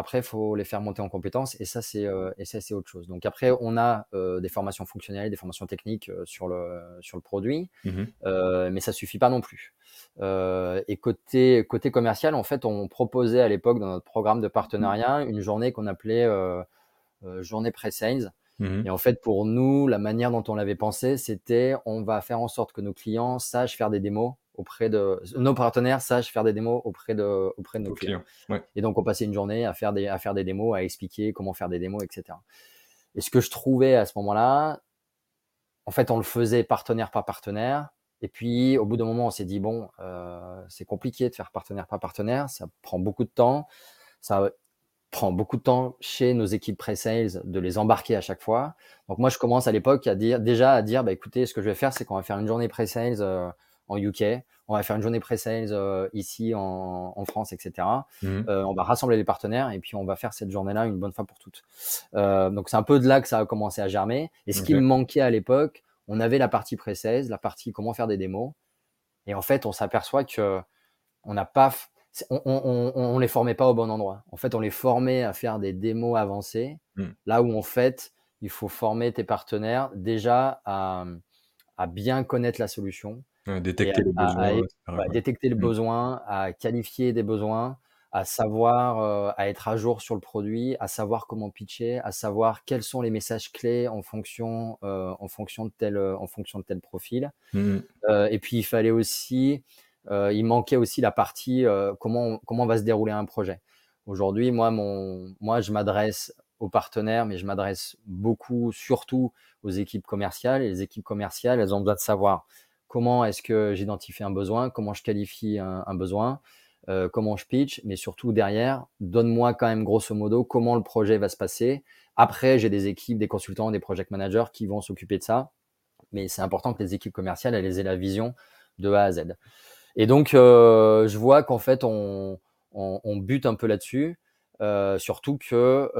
[0.00, 3.08] après, il faut les faire monter en compétences, et ça, c'est, euh, c'est autre chose.
[3.08, 7.16] Donc après, on a euh, des formations fonctionnelles, des formations techniques euh, sur le, sur
[7.16, 7.68] le produit.
[7.84, 8.06] Mhm.
[8.24, 9.74] Euh, mais ça suffit pas non plus.
[10.20, 14.46] Euh, et côté côté commercial, en fait, on proposait à l'époque dans notre programme de
[14.46, 16.28] partenariat une journée qu'on appelait
[17.40, 18.32] journée pré-sales.
[18.60, 18.86] Mhm.
[18.86, 22.40] Et en fait, pour nous, la manière dont on l'avait pensé, c'était on va faire
[22.40, 26.44] en sorte que nos clients sachent faire des démos auprès de nos partenaires sachent faire
[26.44, 28.20] des démos auprès de auprès de nos clients.
[28.20, 28.56] clients.
[28.56, 28.62] Ouais.
[28.74, 31.32] Et donc, on passait une journée à faire des, à faire des démos, à expliquer
[31.32, 32.36] comment faire des démos, etc.
[33.14, 34.80] Et ce que je trouvais à ce moment-là,
[35.86, 37.90] en fait, on le faisait partenaire par partenaire.
[38.20, 41.52] Et puis, au bout d'un moment, on s'est dit, bon, euh, c'est compliqué de faire
[41.52, 43.68] partenaire par partenaire, ça prend beaucoup de temps,
[44.20, 44.50] ça
[45.12, 48.74] prend beaucoup de temps chez nos équipes pré-sales de les embarquer à chaque fois.
[49.08, 51.62] Donc, moi, je commence à l'époque à dire, déjà à dire, bah, écoutez, ce que
[51.62, 53.48] je vais faire, c'est qu'on va faire une journée pré-sales euh,
[53.88, 57.86] en UK, on va faire une journée pré-sales euh, ici en, en France, etc.
[58.22, 58.44] Mhm.
[58.48, 61.12] Euh, on va rassembler les partenaires et puis on va faire cette journée-là une bonne
[61.12, 61.62] fois pour toutes.
[62.14, 64.30] Euh, donc c'est un peu de là que ça a commencé à germer.
[64.46, 67.94] Et ce qui me manquait à l'époque, on avait la partie pré-sales, la partie comment
[67.94, 68.52] faire des démos.
[69.26, 70.60] Et en fait, on s'aperçoit que
[71.24, 71.74] on n'a pas,
[72.30, 74.24] on, on, les formait pas au bon endroit.
[74.32, 76.78] En fait, on les formait à faire des démos avancées.
[76.96, 77.06] Mm.
[77.26, 81.04] Là où en fait, il faut former tes partenaires déjà à,
[81.76, 84.62] à bien connaître la solution, Ouais, détecter les à- besoins.
[84.86, 85.60] à- bah, détecter le Mm.
[85.60, 87.78] besoin, à qualifier des besoins,
[88.12, 92.12] à savoir, euh, à être à jour sur le produit, à savoir comment pitcher, à
[92.12, 96.26] savoir quels sont les messages clés en fonction, euh, en fonction de tel, euh, en
[96.26, 97.32] fonction de tel profil.
[98.08, 99.64] Euh, et puis il fallait aussi,
[100.10, 103.60] euh, il manquait aussi la partie euh, comment comment va se dérouler un projet.
[104.06, 109.32] Aujourd'hui, moi mon, moi je m'adresse aux partenaires, mais je m'adresse beaucoup, surtout
[109.62, 110.62] aux équipes commerciales.
[110.62, 112.46] Et les équipes commerciales, elles ont besoin de savoir
[112.88, 116.40] comment est-ce que j'identifie un besoin, comment je qualifie un, un besoin,
[116.88, 121.18] euh, comment je pitch, mais surtout derrière, donne-moi quand même grosso modo comment le projet
[121.18, 121.84] va se passer.
[122.16, 125.52] Après, j'ai des équipes, des consultants, des project managers qui vont s'occuper de ça
[126.12, 128.34] mais c'est important que les équipes commerciales elles aient la vision
[128.78, 129.36] de A à Z.
[129.96, 132.38] Et donc, euh, je vois qu'en fait, on,
[132.72, 134.18] on, on bute un peu là-dessus,
[134.60, 135.90] euh, surtout que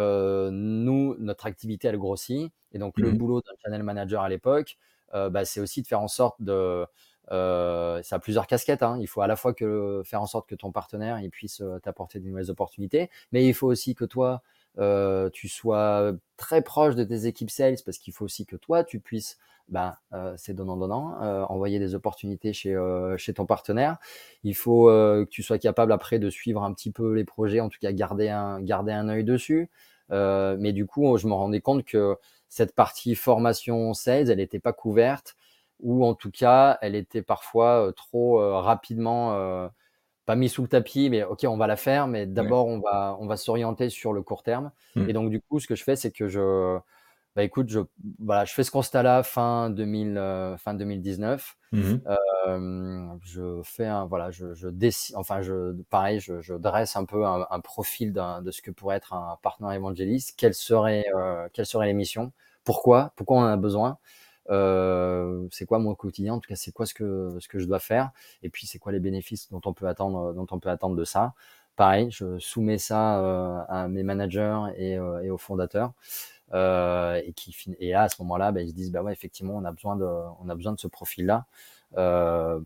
[0.51, 2.53] nous, notre activité, elle grossit.
[2.73, 3.19] Et donc, le Mhm.
[3.19, 4.77] boulot d'un channel manager à l'époque,
[5.13, 6.87] bah, c'est aussi de faire en sorte de,
[7.31, 8.83] ça a plusieurs casquettes.
[8.83, 8.99] Hein.
[9.01, 12.21] Il faut à la fois que faire en sorte que ton partenaire il puisse t'apporter
[12.21, 14.43] de nouvelles opportunités, mais il faut aussi que toi
[15.33, 19.01] tu sois très proche de tes équipes sales parce qu'il faut aussi que toi tu
[19.01, 19.39] puisses
[19.69, 19.95] ben,
[20.37, 22.77] c'est donnant-donnant, envoyer des opportunités chez,
[23.19, 23.99] chez ton partenaire.
[24.43, 27.69] Il faut que tu sois capable après de suivre un petit peu les projets, en
[27.69, 29.69] tout cas garder un, garder un œil dessus.
[30.11, 32.17] mais du coup, je me rendais compte que
[32.49, 35.37] cette partie formation sales, elle n'était pas couverte
[35.81, 39.71] ou en tout cas, elle était parfois trop rapidement
[40.27, 43.17] pas mis sous le tapis, mais ok, on va la faire, mais d'abord on va
[43.19, 44.73] on va s'orienter sur le court terme.
[44.95, 45.09] Mmh.
[45.09, 46.79] Et donc du coup, ce que je fais, c'est que je
[47.39, 47.79] bah écoute, je,
[48.19, 51.57] voilà, je fais ce constat-là fin, 2000, euh, fin 2019.
[51.71, 51.99] Mmh
[52.49, 57.05] euh, je fais un, voilà, je, je décide, enfin, je, pareil, je, je dresse un
[57.05, 60.35] peu un, un profil de ce que pourrait être un partenaire évangéliste.
[60.37, 62.33] Quelle serait, euh, quelle serait les missions
[62.65, 63.13] Pourquoi?
[63.15, 63.99] Pourquoi on en a besoin?
[64.49, 66.35] C'est quoi mon quotidien?
[66.35, 68.11] En tout cas, c'est quoi ce que, ce que je dois faire?
[68.43, 71.05] Et puis, c'est quoi les bénéfices dont on peut attendre, dont on peut attendre de
[71.05, 71.35] ça?
[71.77, 75.93] Pareil, je soumets ça à mes managers et, et aux fondateurs.
[76.55, 79.55] Euh, et qui et là à ce moment-là, ben, ils se disent bah ouais effectivement
[79.57, 80.07] on a besoin de
[80.41, 81.47] on a besoin de ce profil-là
[81.99, 82.59] euh,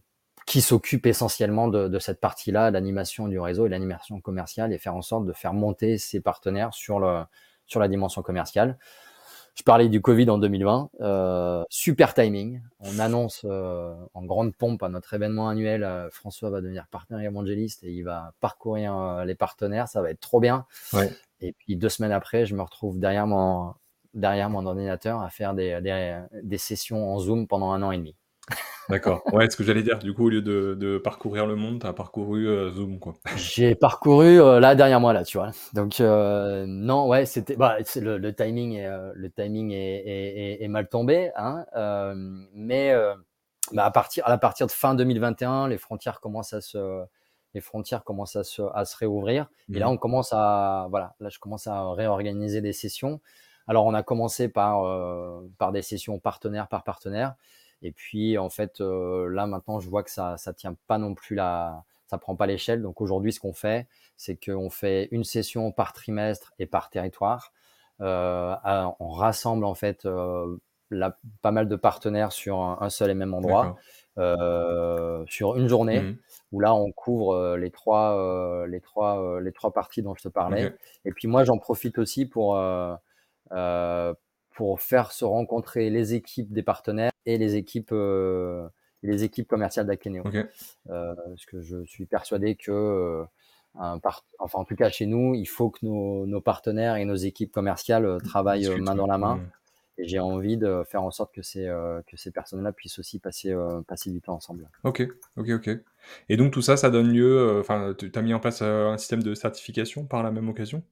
[0.46, 4.94] qui s'occupe essentiellement de, de cette partie-là, l'animation du réseau et l'animation commerciale et faire
[4.94, 7.24] en sorte de faire monter ses partenaires sur le
[7.66, 8.78] sur la dimension commerciale.
[9.54, 12.62] Je parlais du Covid en 2020, euh, super timing.
[12.80, 17.22] On annonce euh, en grande pompe à notre événement annuel, euh, François va devenir partenaire
[17.22, 20.64] évangéliste et il va parcourir euh, les partenaires, ça va être trop bien.
[20.94, 21.10] Ouais.
[21.42, 23.74] Et puis deux semaines après, je me retrouve derrière mon,
[24.14, 27.98] derrière mon ordinateur à faire des, des, des sessions en Zoom pendant un an et
[27.98, 28.16] demi.
[28.88, 29.22] D'accord.
[29.32, 31.86] Ouais, ce que j'allais dire, du coup, au lieu de, de parcourir le monde, tu
[31.86, 33.14] as parcouru euh, Zoom, quoi.
[33.36, 35.50] J'ai parcouru euh, là derrière moi, là, tu vois.
[35.72, 37.56] Donc, euh, non, ouais, c'était.
[37.56, 41.64] Bah, le, le, timing, est, le timing est, est, est mal tombé, hein.
[42.54, 42.94] mais
[43.72, 47.04] bah, à, partir, à partir de fin 2021, les frontières commencent à se
[47.54, 49.50] les frontières commencent à se, à se réouvrir.
[49.72, 49.92] Et là, mmh.
[49.92, 53.20] on commence à, voilà, là, je commence à réorganiser des sessions.
[53.66, 57.34] Alors, on a commencé par, euh, par des sessions partenaire par partenaire.
[57.82, 61.14] Et puis, en fait, euh, là, maintenant, je vois que ça, ça tient pas non
[61.14, 62.82] plus la, ça prend pas l'échelle.
[62.82, 63.86] Donc, aujourd'hui, ce qu'on fait,
[64.16, 67.52] c'est qu'on fait une session par trimestre et par territoire.
[68.00, 68.54] Euh,
[68.98, 70.08] on rassemble, en fait,
[70.90, 73.76] la, pas mal de partenaires sur un, seul et même endroit,
[75.28, 76.00] sur une journée.
[76.00, 76.16] Mmh
[76.52, 80.74] où là on couvre les trois, les trois, les trois parties dont je te parlais.
[81.04, 82.58] Et puis moi j'en profite aussi pour
[84.50, 87.94] pour faire se rencontrer les équipes des partenaires et les équipes
[89.02, 90.22] les équipes commerciales d'Akeneo.
[90.86, 93.24] parce que je suis persuadé que
[93.78, 93.98] un
[94.38, 97.52] enfin en tout cas chez nous, il faut que nos, nos partenaires et nos équipes
[97.52, 99.36] commerciales travaillent main dans la main.
[99.36, 99.50] Mmh.
[99.98, 101.66] Et j'ai envie de faire en sorte que ces,
[102.06, 103.54] que ces personnes-là puissent aussi passer,
[103.86, 104.68] passer du temps ensemble.
[104.84, 105.70] Ok, ok, ok.
[106.28, 108.88] Et donc tout ça, ça donne lieu, euh, enfin, tu as mis en place euh,
[108.88, 110.82] un système de certification par la même occasion?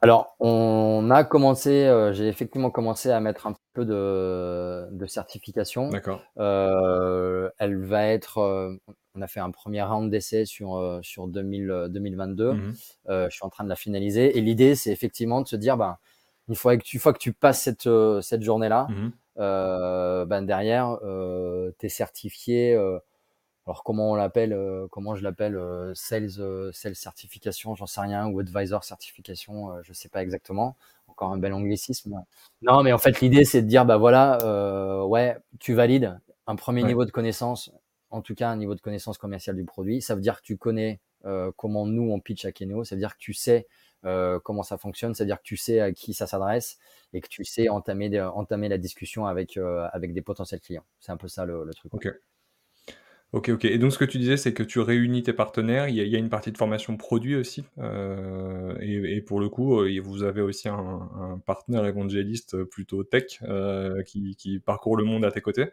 [0.00, 5.88] Alors, on a commencé, euh, j'ai effectivement commencé à mettre un peu de, de certification.
[5.88, 6.22] D'accord.
[6.36, 8.78] elle va être,
[9.14, 12.52] on a fait un premier round d'essai sur, sur 2000, 2022.
[12.52, 12.74] Mmh
[13.08, 14.36] je suis en train de la finaliser.
[14.38, 15.96] Et l'idée, c'est effectivement de se dire, ben,
[16.48, 17.88] une fois que tu, fois que tu passes cette,
[18.22, 20.98] cette journée-là, mmh ben derrière,
[21.78, 22.76] tu es certifié
[23.66, 28.02] alors comment on l'appelle, euh, comment je l'appelle, euh, sales, euh, sales certification, j'en sais
[28.02, 30.76] rien, ou advisor certification, je sais pas exactement.
[31.08, 32.24] Encore un bel anglicisme.
[32.60, 36.82] Non, mais en fait l'idée c'est de dire bah voilà, ouais, tu valides un premier
[36.82, 37.70] niveau de connaissance,
[38.10, 40.02] en tout cas un niveau de connaissance commerciale du produit.
[40.02, 41.00] Ça veut dire que tu connais
[41.56, 43.66] comment nous on pitch à Keneo, ça veut dire que tu sais
[44.02, 46.78] comment ça fonctionne, c'est-à-dire que tu sais à qui ça s'adresse
[47.12, 49.58] et que tu sais entamer, entamer la discussion avec,
[49.92, 50.84] avec des potentiels clients.
[51.00, 51.94] C'est un peu ça le, truc.
[51.94, 52.08] Ok.
[53.34, 53.64] Ok, ok.
[53.64, 55.88] Et donc, ce que tu disais, c'est que tu réunis tes partenaires.
[55.88, 57.64] Il y a, une partie de formation produit aussi.
[57.78, 64.04] Euh, et, pour le coup, euh, vous avez aussi un, partenaire évangéliste plutôt tech euh,
[64.04, 65.66] qui, parcourt le monde à tes côtés.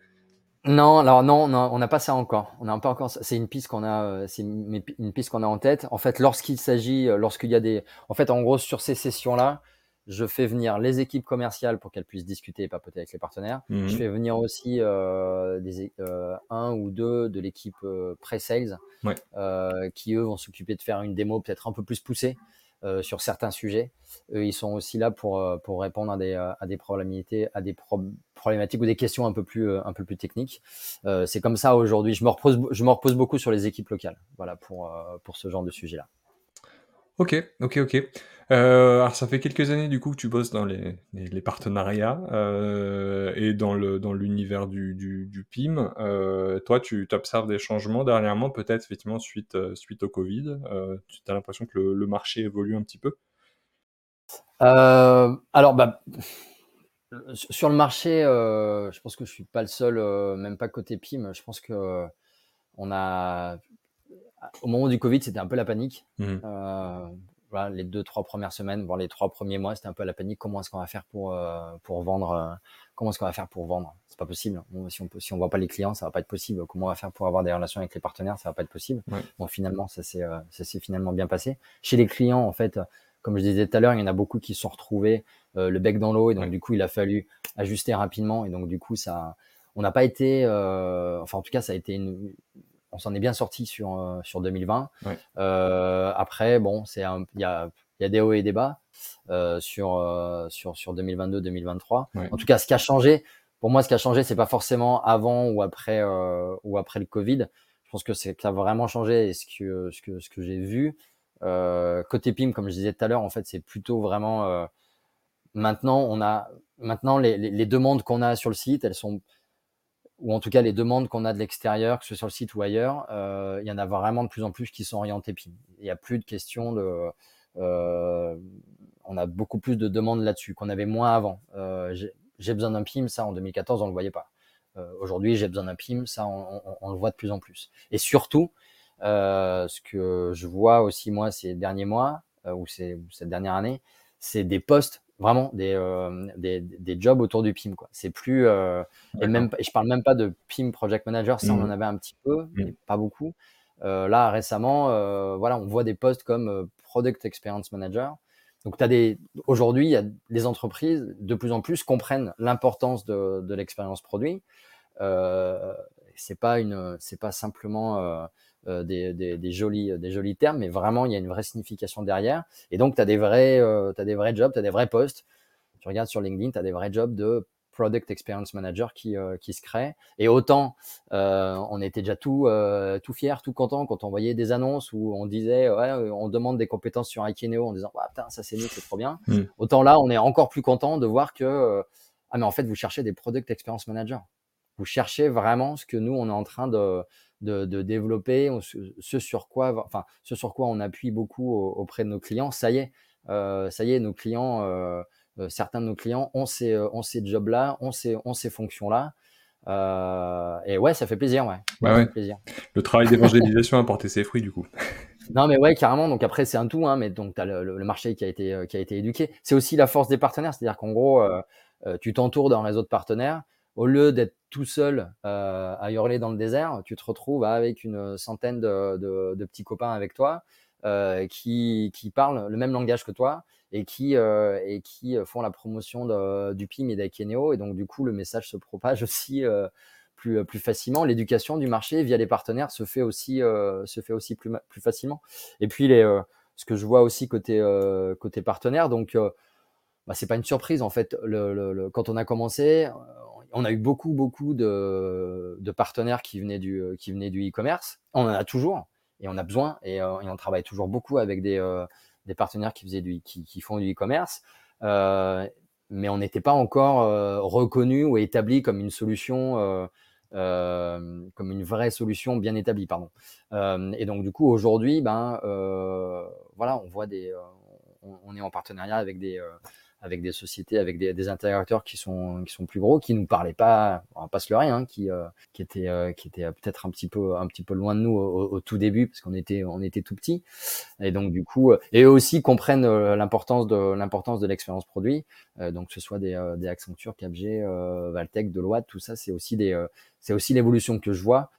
[0.63, 2.55] Non, alors non, on n'a pas ça encore.
[2.59, 3.09] On n'a pas encore.
[3.09, 4.27] C'est une piste qu'on a.
[4.27, 5.87] C'est une, une, piste qu'on a en tête.
[5.89, 9.61] En fait, lorsqu'il s'agit, lorsqu'il y a des, en fait, en gros, sur ces sessions-là,
[10.07, 13.61] je fais venir les équipes commerciales pour qu'elles puissent discuter et papoter avec les partenaires.
[13.69, 18.77] Je mmh fais venir aussi euh, des, euh, un ou deux de l'équipe euh, pre-sales
[19.95, 22.37] qui, eux, vont s'occuper de faire une démo peut-être un peu plus poussée
[23.01, 23.91] sur certains sujets.
[24.33, 27.75] Eux, ils sont aussi là pour, pour répondre à des, à des problématiques, à des
[28.35, 30.61] problématiques ou des questions un peu plus, un peu plus techniques.
[31.25, 32.13] C'est comme ça aujourd'hui.
[32.13, 34.91] Je me repose, je me repose beaucoup sur les équipes locales, voilà, pour,
[35.23, 36.07] pour ce genre de sujet-là.
[37.17, 38.03] Ok, ok, ok.
[38.51, 40.99] Euh, alors ça fait quelques années du coup que tu bosses dans les,
[41.41, 45.93] partenariats euh, et dans le dans l'univers du, du, PIM.
[45.99, 50.57] Euh, toi, tu observes des changements dernièrement, peut-être effectivement suite suite au Covid.
[51.07, 53.15] tu as l'impression que le, le, marché évolue un petit peu?
[54.59, 56.03] Alors, bah,
[57.33, 59.95] sur le marché, je pense que je suis pas le seul,
[60.37, 61.31] même pas côté PIM.
[61.33, 62.05] Je pense que
[62.77, 63.57] on a
[64.61, 66.05] au moment du Covid, c'était un peu la panique.
[66.17, 66.37] Mmh.
[66.43, 67.07] Euh,
[67.49, 70.13] voilà, les deux, trois premières semaines, voire les trois premiers mois, c'était un peu la
[70.13, 70.39] panique.
[70.39, 72.53] Comment est-ce qu'on va faire pour, euh, pour vendre euh,
[72.95, 73.95] Comment est-ce qu'on va faire pour vendre?
[74.07, 74.63] C'est pas possible.
[74.89, 76.65] si on si on voit pas les clients, ça va pas être possible.
[76.65, 78.37] Comment on va faire pour avoir des relations avec les partenaires?
[78.39, 79.01] Ça va pas être possible.
[79.39, 81.57] Bon, finalement, ça s'est, ça s'est finalement bien passé.
[81.81, 82.79] Chez les clients, en fait,
[83.21, 85.23] comme je disais tout à l'heure, il y en a beaucoup qui se sont retrouvés
[85.55, 87.27] le bec dans l'eau et donc du coup, il a fallu
[87.57, 89.35] ajuster rapidement et donc du coup, ça,
[89.75, 92.33] on n'a pas été, enfin en tout cas, ça a été une,
[92.91, 94.89] on s'en est bien sorti sur, euh, sur 2020.
[95.37, 97.69] Euh, après, bon, c'est il y a,
[97.99, 98.79] y a des hauts et des bas
[99.29, 102.07] euh, sur, sur, sur 2022-2023.
[102.31, 103.23] En tout cas, ce qui a changé,
[103.59, 106.03] pour moi, ce qui a changé, c'est pas forcément avant ou après,
[106.63, 107.47] ou après le Covid.
[107.83, 110.41] Je pense que c'est qui a vraiment changé et ce que, ce que, ce que
[110.41, 110.97] j'ai vu.
[112.09, 114.67] côté PIM, comme je disais tout à l'heure, en fait, c'est plutôt vraiment
[115.53, 119.21] maintenant, on a maintenant les, les demandes qu'on a sur le site, elles sont
[120.21, 122.31] ou en tout cas les demandes qu'on a de l'extérieur, que ce soit sur le
[122.31, 124.97] site ou ailleurs, euh, il y en a vraiment de plus en plus qui sont
[124.97, 125.51] orientées PIM.
[125.79, 127.09] Il n'y a plus de questions de...
[127.57, 128.37] Euh,
[129.03, 131.41] on a beaucoup plus de demandes là-dessus qu'on avait moins avant.
[131.55, 131.93] Euh,
[132.39, 134.29] j'ai besoin d'un PIM, ça en 2014 on le voyait pas.
[135.01, 137.71] Aujourd'hui j'ai besoin d'un PIM, ça on, le voit de plus en plus.
[137.89, 138.53] Et surtout,
[139.01, 143.81] ce que je vois aussi moi ces derniers mois ou cette dernière année,
[144.19, 147.75] c'est des postes vraiment des, euh, des, des, jobs autour du PIM.
[147.75, 147.87] Quoi.
[147.91, 148.83] C'est plus, euh,
[149.21, 151.71] et même, et je parle même pas de PIM Project Manager, ça on en mmh.
[151.71, 152.49] avait un petit peu, mmh.
[152.55, 153.33] mais pas beaucoup.
[153.83, 154.87] Euh, là récemment,
[155.37, 158.17] voilà, on voit des postes comme Product Experience Manager.
[158.65, 159.17] Donc, tu as des,
[159.47, 164.01] aujourd'hui, il y a les entreprises de plus en plus comprennent l'importance de, de l'expérience
[164.01, 164.41] produit.
[166.15, 168.27] C'est pas une, c'est pas simplement
[168.67, 171.43] euh, des, des, des, jolis, des jolis termes, mais vraiment, il y a une vraie
[171.43, 172.43] signification derrière.
[172.71, 174.87] Et donc, tu as, des vrais, euh, as des vrais jobs, tu as des vrais
[174.87, 175.25] postes.
[175.79, 179.37] Tu regardes sur LinkedIn, tu as des vrais jobs de Product Experience Manager qui, euh,
[179.37, 179.95] qui se créent.
[180.17, 180.75] Et autant,
[181.13, 184.93] euh, on était déjà tout, euh, tout fiers, tout contents quand on voyait des annonces
[184.93, 188.43] où on disait, ouais, on demande des compétences sur Ikeneo en disant, ah, putain, ça
[188.43, 189.19] c'est nous, c'est trop bien.
[189.27, 189.41] Mm.
[189.57, 191.83] Autant là, on est encore plus content de voir que,
[192.29, 194.21] ah, mais en fait, vous cherchez des Product Experience Manager.
[194.77, 197.03] Vous cherchez vraiment ce que nous, on est en train de,
[197.41, 202.09] de, de, développer, ce sur quoi, enfin, ce sur quoi on appuie beaucoup auprès de
[202.09, 202.51] nos clients.
[202.51, 202.91] Ça y est,
[203.29, 205.01] euh, ça y est, nos clients, euh,
[205.39, 209.13] euh certains de nos clients ont ces, ont ces jobs-là, ont ces, ont ces fonctions-là.
[209.67, 211.57] Euh, et ouais, ça fait plaisir, ouais.
[211.81, 212.07] Bah ouais.
[212.07, 212.37] plaisir.
[212.73, 214.67] Le travail d'évangélisation a porté ses fruits, du coup.
[215.35, 216.09] Non, mais ouais, carrément.
[216.09, 218.27] Donc après, c'est un tout, hein, mais donc tu as le, le, marché qui a
[218.27, 219.29] été, qui a été éduqué.
[219.43, 221.23] C'est aussi la force des partenaires, c'est-à-dire qu'en gros,
[222.01, 223.43] tu t'entoures d'un réseau de partenaires
[223.75, 227.83] au lieu d'être tout seul euh, à hurler dans le désert, tu te retrouves avec
[227.83, 230.43] une centaine de, petits copains avec toi
[230.85, 236.05] euh, qui, parlent le même langage que toi et qui, euh, font la promotion
[236.53, 237.53] du PIM et d'Akeneo.
[237.53, 239.43] Et donc, du coup, le message se propage aussi
[240.15, 241.05] plus, facilement.
[241.05, 244.51] L'éducation du marché via les partenaires se fait aussi, se fait aussi plus,
[244.81, 245.21] facilement.
[245.61, 247.63] Et puis, ce que je vois aussi côté,
[248.19, 249.17] côté partenaire, donc,
[250.07, 251.15] bah, c'est pas une surprise en fait.
[251.93, 252.89] Quand on a commencé,
[253.53, 257.99] on a eu beaucoup, beaucoup de, partenaires qui venaient du, qui venaient du e-commerce.
[258.13, 258.87] On en a toujours
[259.19, 261.85] et on a besoin et, euh, on travaille toujours beaucoup avec des, euh,
[262.37, 264.41] partenaires qui, faisaient du, qui, font du e-commerce.
[264.83, 265.47] Euh,
[265.89, 269.87] mais on n'était pas encore euh, reconnu ou établi comme une solution,
[270.33, 273.09] euh, comme une vraie solution bien établie, pardon.
[273.51, 275.39] et donc du coup aujourd'hui, ben
[276.55, 277.07] voilà, on voit
[278.03, 279.41] on, est en partenariat avec des
[280.01, 283.27] avec des sociétés, avec des, des, intégrateurs qui sont qui sont plus gros, qui nous
[283.27, 286.51] parlaient pas, on va pas se leurrer, hein, qui euh, qui étaient euh, qui étaient
[286.51, 289.21] peut-être un petit peu un petit peu loin de nous au, au tout début parce
[289.21, 290.43] qu'on était on était tout petit
[290.99, 295.23] et donc du coup euh, et eux aussi comprennent l'importance de l'importance de l'expérience produit,
[295.59, 297.63] donc que ce soit des des Accenture, Capg,
[298.11, 299.85] Valtech, Deloitte, tout ça c'est aussi des
[300.19, 301.51] c'est aussi l'évolution que je vois,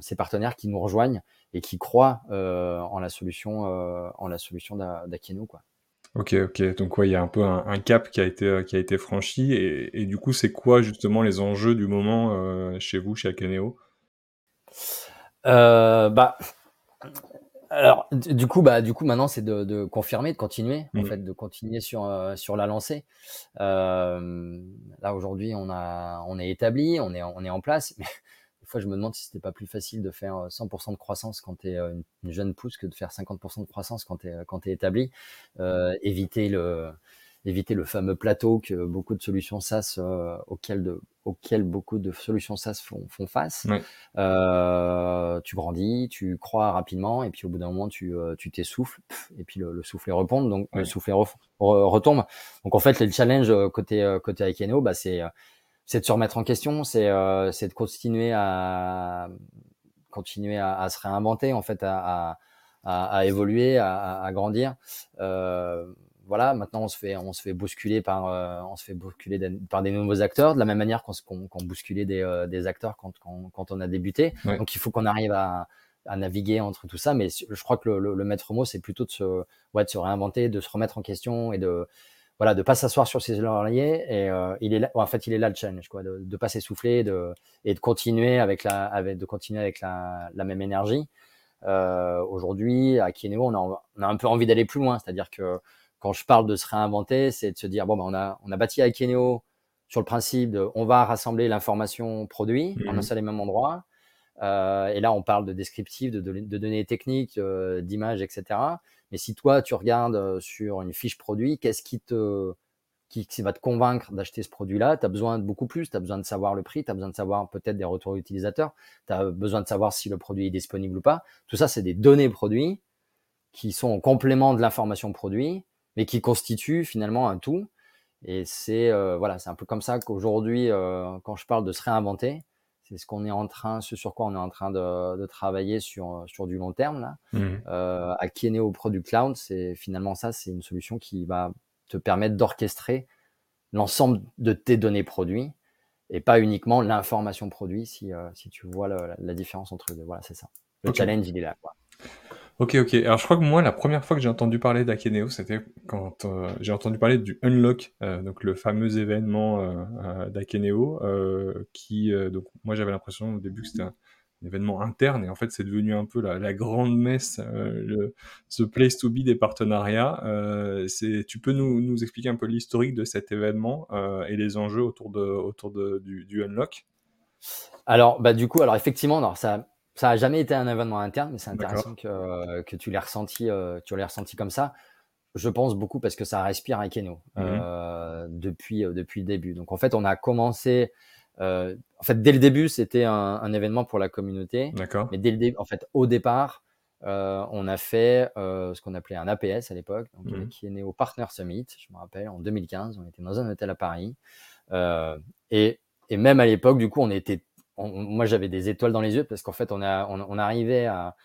[0.00, 1.22] ces partenaires qui nous rejoignent
[1.52, 5.62] et qui croient en la solution en la solution d'Akeno quoi.
[6.14, 6.76] Ok, ok.
[6.76, 8.78] Donc ouais, il y a un peu un, cap qui a été euh, qui a
[8.78, 12.98] été franchi et, et du coup, c'est quoi justement les enjeux du moment euh, chez
[12.98, 13.76] vous, chez Akeneo?
[15.46, 16.38] Euh, Bah,
[17.70, 21.06] alors du coup, bah du coup maintenant c'est de, de, confirmer, de continuer en mmh.
[21.06, 23.04] fait, de continuer sur euh, sur la lancée.
[23.58, 24.20] là
[25.12, 28.04] aujourd'hui, on a on est établi, on est on est en place, mais
[28.74, 31.58] fois, je me demande si c'était pas plus facile de faire 100% de croissance quand
[31.60, 34.66] tu es une, jeune pousse que de faire 50% de croissance quand tu es, quand
[34.66, 35.10] es établi.
[36.02, 36.92] éviter le
[37.44, 42.10] éviter le fameux plateau que beaucoup de solutions SaaS euh, auxquelles, de, auxquelles beaucoup de
[42.12, 43.66] solutions SaaS font, font face.
[44.16, 48.50] Euh, tu grandis, tu crois rapidement, et puis au bout d'un moment, tu euh, tu
[48.50, 49.00] t'essouffles,
[49.38, 51.14] et puis le, le soufflet retombe, donc le soufflet
[51.58, 52.24] retombe.
[52.64, 55.20] Donc en fait, le challenge euh, côté euh, côté Ikeneo, bah c'est
[55.86, 57.10] c'est de se remettre en question, c'est
[57.52, 59.28] c'est de continuer à
[60.10, 62.38] continuer à, à, se réinventer, en fait, à,
[62.84, 64.76] à, à évoluer, à, à grandir.
[65.20, 65.92] Euh,
[66.26, 69.38] voilà, maintenant on se fait, on se fait bousculer par, euh, on se fait bousculer
[69.68, 72.96] par des nouveaux acteurs, de la même manière qu'on qu bousculait des, euh, des acteurs
[72.96, 74.32] quand, quand, quand, on a débuté.
[74.44, 75.68] Donc il faut qu'on arrive à,
[76.06, 79.04] à, naviguer entre tout ça, mais je crois que le, le, maître mot c'est plutôt
[79.04, 81.86] de se, ouais, de se réinventer, de se remettre en question et de,
[82.38, 84.04] voilà, de pas s'asseoir sur ses lauriers.
[84.08, 86.36] Et euh, il est là, en fait, il est là le challenge, quoi, de, de
[86.36, 87.32] pas s'essouffler, de
[87.64, 91.06] et de continuer avec la, avec, de continuer avec la, la même énergie.
[91.66, 95.60] Aujourd'hui, à Kieneo, on a, on a un peu envie d'aller plus loin, c'est-à-dire que
[96.04, 98.52] quand je parle de se réinventer, c'est de se dire bon, ben, on a on
[98.52, 99.42] a bâti Ikeneo
[99.88, 103.40] sur le principe de on va rassembler l'information produit en un mmh seul et même
[103.40, 103.84] endroit.
[104.42, 108.42] Euh, et là, on parle de descriptif, de, de, données techniques, euh, d'images, etc.
[109.14, 112.52] Mais si toi, tu regardes sur une fiche produit, qu'est-ce qui te
[113.42, 114.96] va te convaincre d'acheter ce produit-là?
[114.96, 116.94] Tu as besoin de beaucoup plus, tu as besoin de savoir le prix, tu as
[116.94, 118.74] besoin de savoir peut-être des retours utilisateurs,
[119.06, 121.22] tu as besoin de savoir si le produit est disponible ou pas.
[121.46, 122.80] Tout ça, c'est des données produits
[123.52, 125.62] qui sont en complément de l'information produit
[125.94, 127.68] mais qui constitue finalement un tout.
[128.24, 130.70] Et c'est voilà, c'est un peu comme ça qu'aujourd'hui,
[131.22, 132.42] quand je parle de se réinventer,
[132.84, 135.26] c'est ce qu'on est en train, ce sur quoi on est en train de, de
[135.26, 137.16] travailler sur sur du long terme là.
[137.32, 137.62] Mmh.
[137.68, 141.52] Euh, à Kieneo Product Cloud, c'est finalement ça, c'est une solution qui va
[141.88, 143.06] te permettre d'orchestrer
[143.72, 145.52] l'ensemble de tes données produits
[146.10, 147.86] et pas uniquement l'information produit.
[147.86, 150.48] Si euh, si tu vois la, la, différence entre les deux, voilà, c'est ça.
[150.82, 151.56] Le challenge, il est là.
[151.62, 151.74] Quoi.
[152.60, 152.94] Ok, ok.
[152.94, 156.24] Alors je crois que moi, la première fois que j'ai entendu parler d'Akeneo, c'était quand
[156.24, 161.00] euh, j'ai entendu parler du Unlock, euh, donc le fameux événement euh, d'Akeneo,
[161.72, 163.94] qui, donc moi j'avais l'impression au début que c'était un,
[164.44, 168.14] événement interne, et en fait c'est devenu un peu la, grande messe, le,
[168.48, 170.22] ce place to be des partenariats.
[171.26, 173.88] tu peux nous, nous expliquer un peu l'historique de cet événement
[174.28, 176.86] et les enjeux autour de, autour de, du, du Unlock?
[177.86, 181.32] Alors, bah du coup, alors effectivement, alors ça ça a jamais été un événement interne,
[181.32, 184.74] mais c'est intéressant que, euh, que tu l'aies ressenti, euh, tu l'aies ressenti comme ça.
[185.34, 189.54] Je pense beaucoup parce que ça respire à Keno mmh euh, depuis depuis le début.
[189.54, 190.92] Donc en fait, on a commencé.
[191.40, 194.70] Euh, en fait, dès le début, c'était un, un, événement pour la communauté.
[194.74, 195.08] D'accord.
[195.10, 196.62] Mais dès le début, en fait, au départ,
[197.02, 200.92] on a fait ce qu'on appelait un APS à l'époque, mmh qui est né au
[200.92, 201.66] Partner Summit.
[201.78, 204.16] Je me rappelle, en 2015, on était dans un hôtel à Paris.
[205.50, 205.80] et
[206.10, 207.42] et même à l'époque, du coup, on était
[207.78, 210.86] moi j'avais des étoiles dans les yeux parce qu'en fait on a on, on arrivait
[210.86, 211.16] à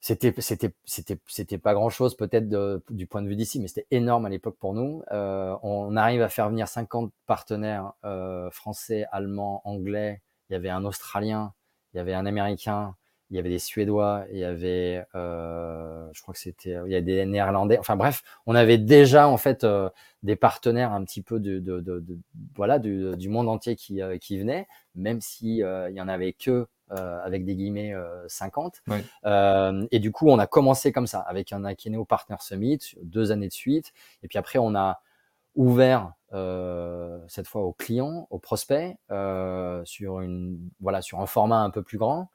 [0.00, 2.48] c'était c'était c'était c'était pas grand chose peut-être
[2.90, 5.02] du point de vue d'ici mais c'était énorme à l'époque pour nous.
[5.12, 10.22] Euh, on arrive à faire venir 50 partenaires euh, français allemands anglais.
[10.50, 11.54] Il y avait un australien
[11.94, 12.96] il y avait un américain
[13.32, 16.94] il y avait des Suédois, il y avait, euh, je crois que c'était, il y
[16.94, 17.78] a des Néerlandais.
[17.78, 19.88] Enfin bref, on avait déjà en fait euh,
[20.22, 22.18] des partenaires un petit peu de, de, de, de
[22.54, 26.34] voilà du, du, monde entier qui, euh, qui venaient, même si il y en avait
[26.34, 27.94] que avec des guillemets
[28.28, 28.82] 50.
[28.88, 28.98] Oui.
[29.90, 33.48] et du coup, on a commencé comme ça avec un Akeneo Partner Summit, deux années
[33.48, 33.94] de suite.
[34.22, 35.00] Et puis après, on a
[35.54, 36.12] ouvert
[37.28, 38.94] cette fois aux clients, aux prospects,
[39.84, 42.28] sur une voilà sur un format un peu plus grand.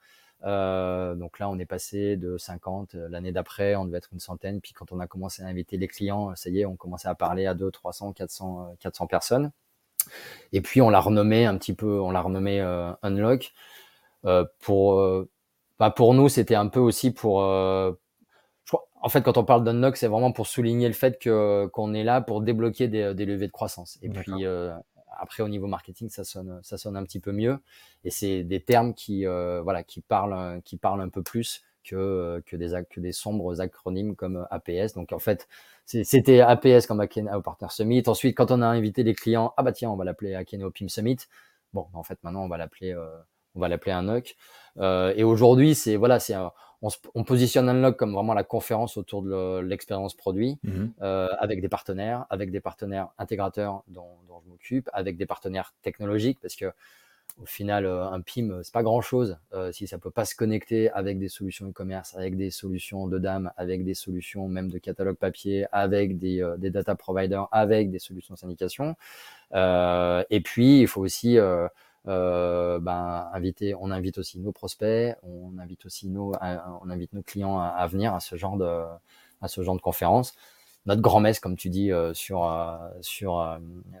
[0.44, 2.94] Euh, donc là, on est passé de 50.
[2.94, 4.60] Euh, l'année d'après, on devait être une centaine.
[4.60, 7.14] Puis quand on a commencé à inviter les clients, ça y est, on commençait à
[7.14, 9.52] parler à 200, 300, 400, 400 personnes.
[10.52, 13.52] Et puis on l'a renommé un petit peu, on l'a renommé euh, Unlock.
[14.24, 15.28] Euh, pour, euh,
[15.78, 17.42] bah pour nous, c'était un peu aussi pour.
[17.42, 17.92] Euh,
[19.00, 22.02] en fait, quand on parle d'Unlock, c'est vraiment pour souligner le fait que qu'on est
[22.02, 23.96] là pour débloquer des, des levées de croissance.
[24.02, 24.44] Et puis
[25.18, 27.58] après, au niveau marketing, ça sonne, ça sonne un petit peu mieux.
[28.04, 32.42] Et c'est des termes qui, euh, voilà, qui parlent, qui parlent un peu plus que,
[32.46, 34.94] que des, que des sombres acronymes comme APS.
[34.94, 35.48] Donc, en fait,
[35.86, 38.02] c'était APS comme Akeno Partner Summit.
[38.06, 40.88] Ensuite, quand on a invité les clients, ah bah tiens, on va l'appeler Akeno Pim
[40.88, 41.18] Summit.
[41.72, 43.08] Bon, en fait, maintenant, on va l'appeler, euh,
[43.54, 44.36] on va l'appeler un NOC.
[44.78, 46.34] Euh, et aujourd'hui, c'est, voilà, c'est
[46.82, 51.60] on, on, positionne Unlock comme vraiment la conférence autour de l'expérience produit, mmh euh, avec
[51.60, 56.56] des partenaires, avec des partenaires intégrateurs dont, dont je m'occupe, avec des partenaires technologiques, parce
[56.56, 56.72] que
[57.40, 60.34] au final, euh, un PIM, c'est pas grand chose euh, si ça peut pas se
[60.34, 64.78] connecter avec des solutions e-commerce, avec des solutions de dames, avec des solutions même de
[64.78, 68.96] catalogue papier, avec des, euh, des data providers, avec des solutions de syndication.
[69.54, 71.38] Euh, et puis, il faut aussi
[72.04, 76.32] ben, inviter, on invite aussi nos prospects, on invite aussi nos,
[76.82, 78.82] on invite nos clients à, venir à ce genre de,
[79.40, 80.34] à ce genre de conférence.
[80.86, 82.50] Notre grand-messe, comme tu dis, sur,
[83.02, 83.58] sur,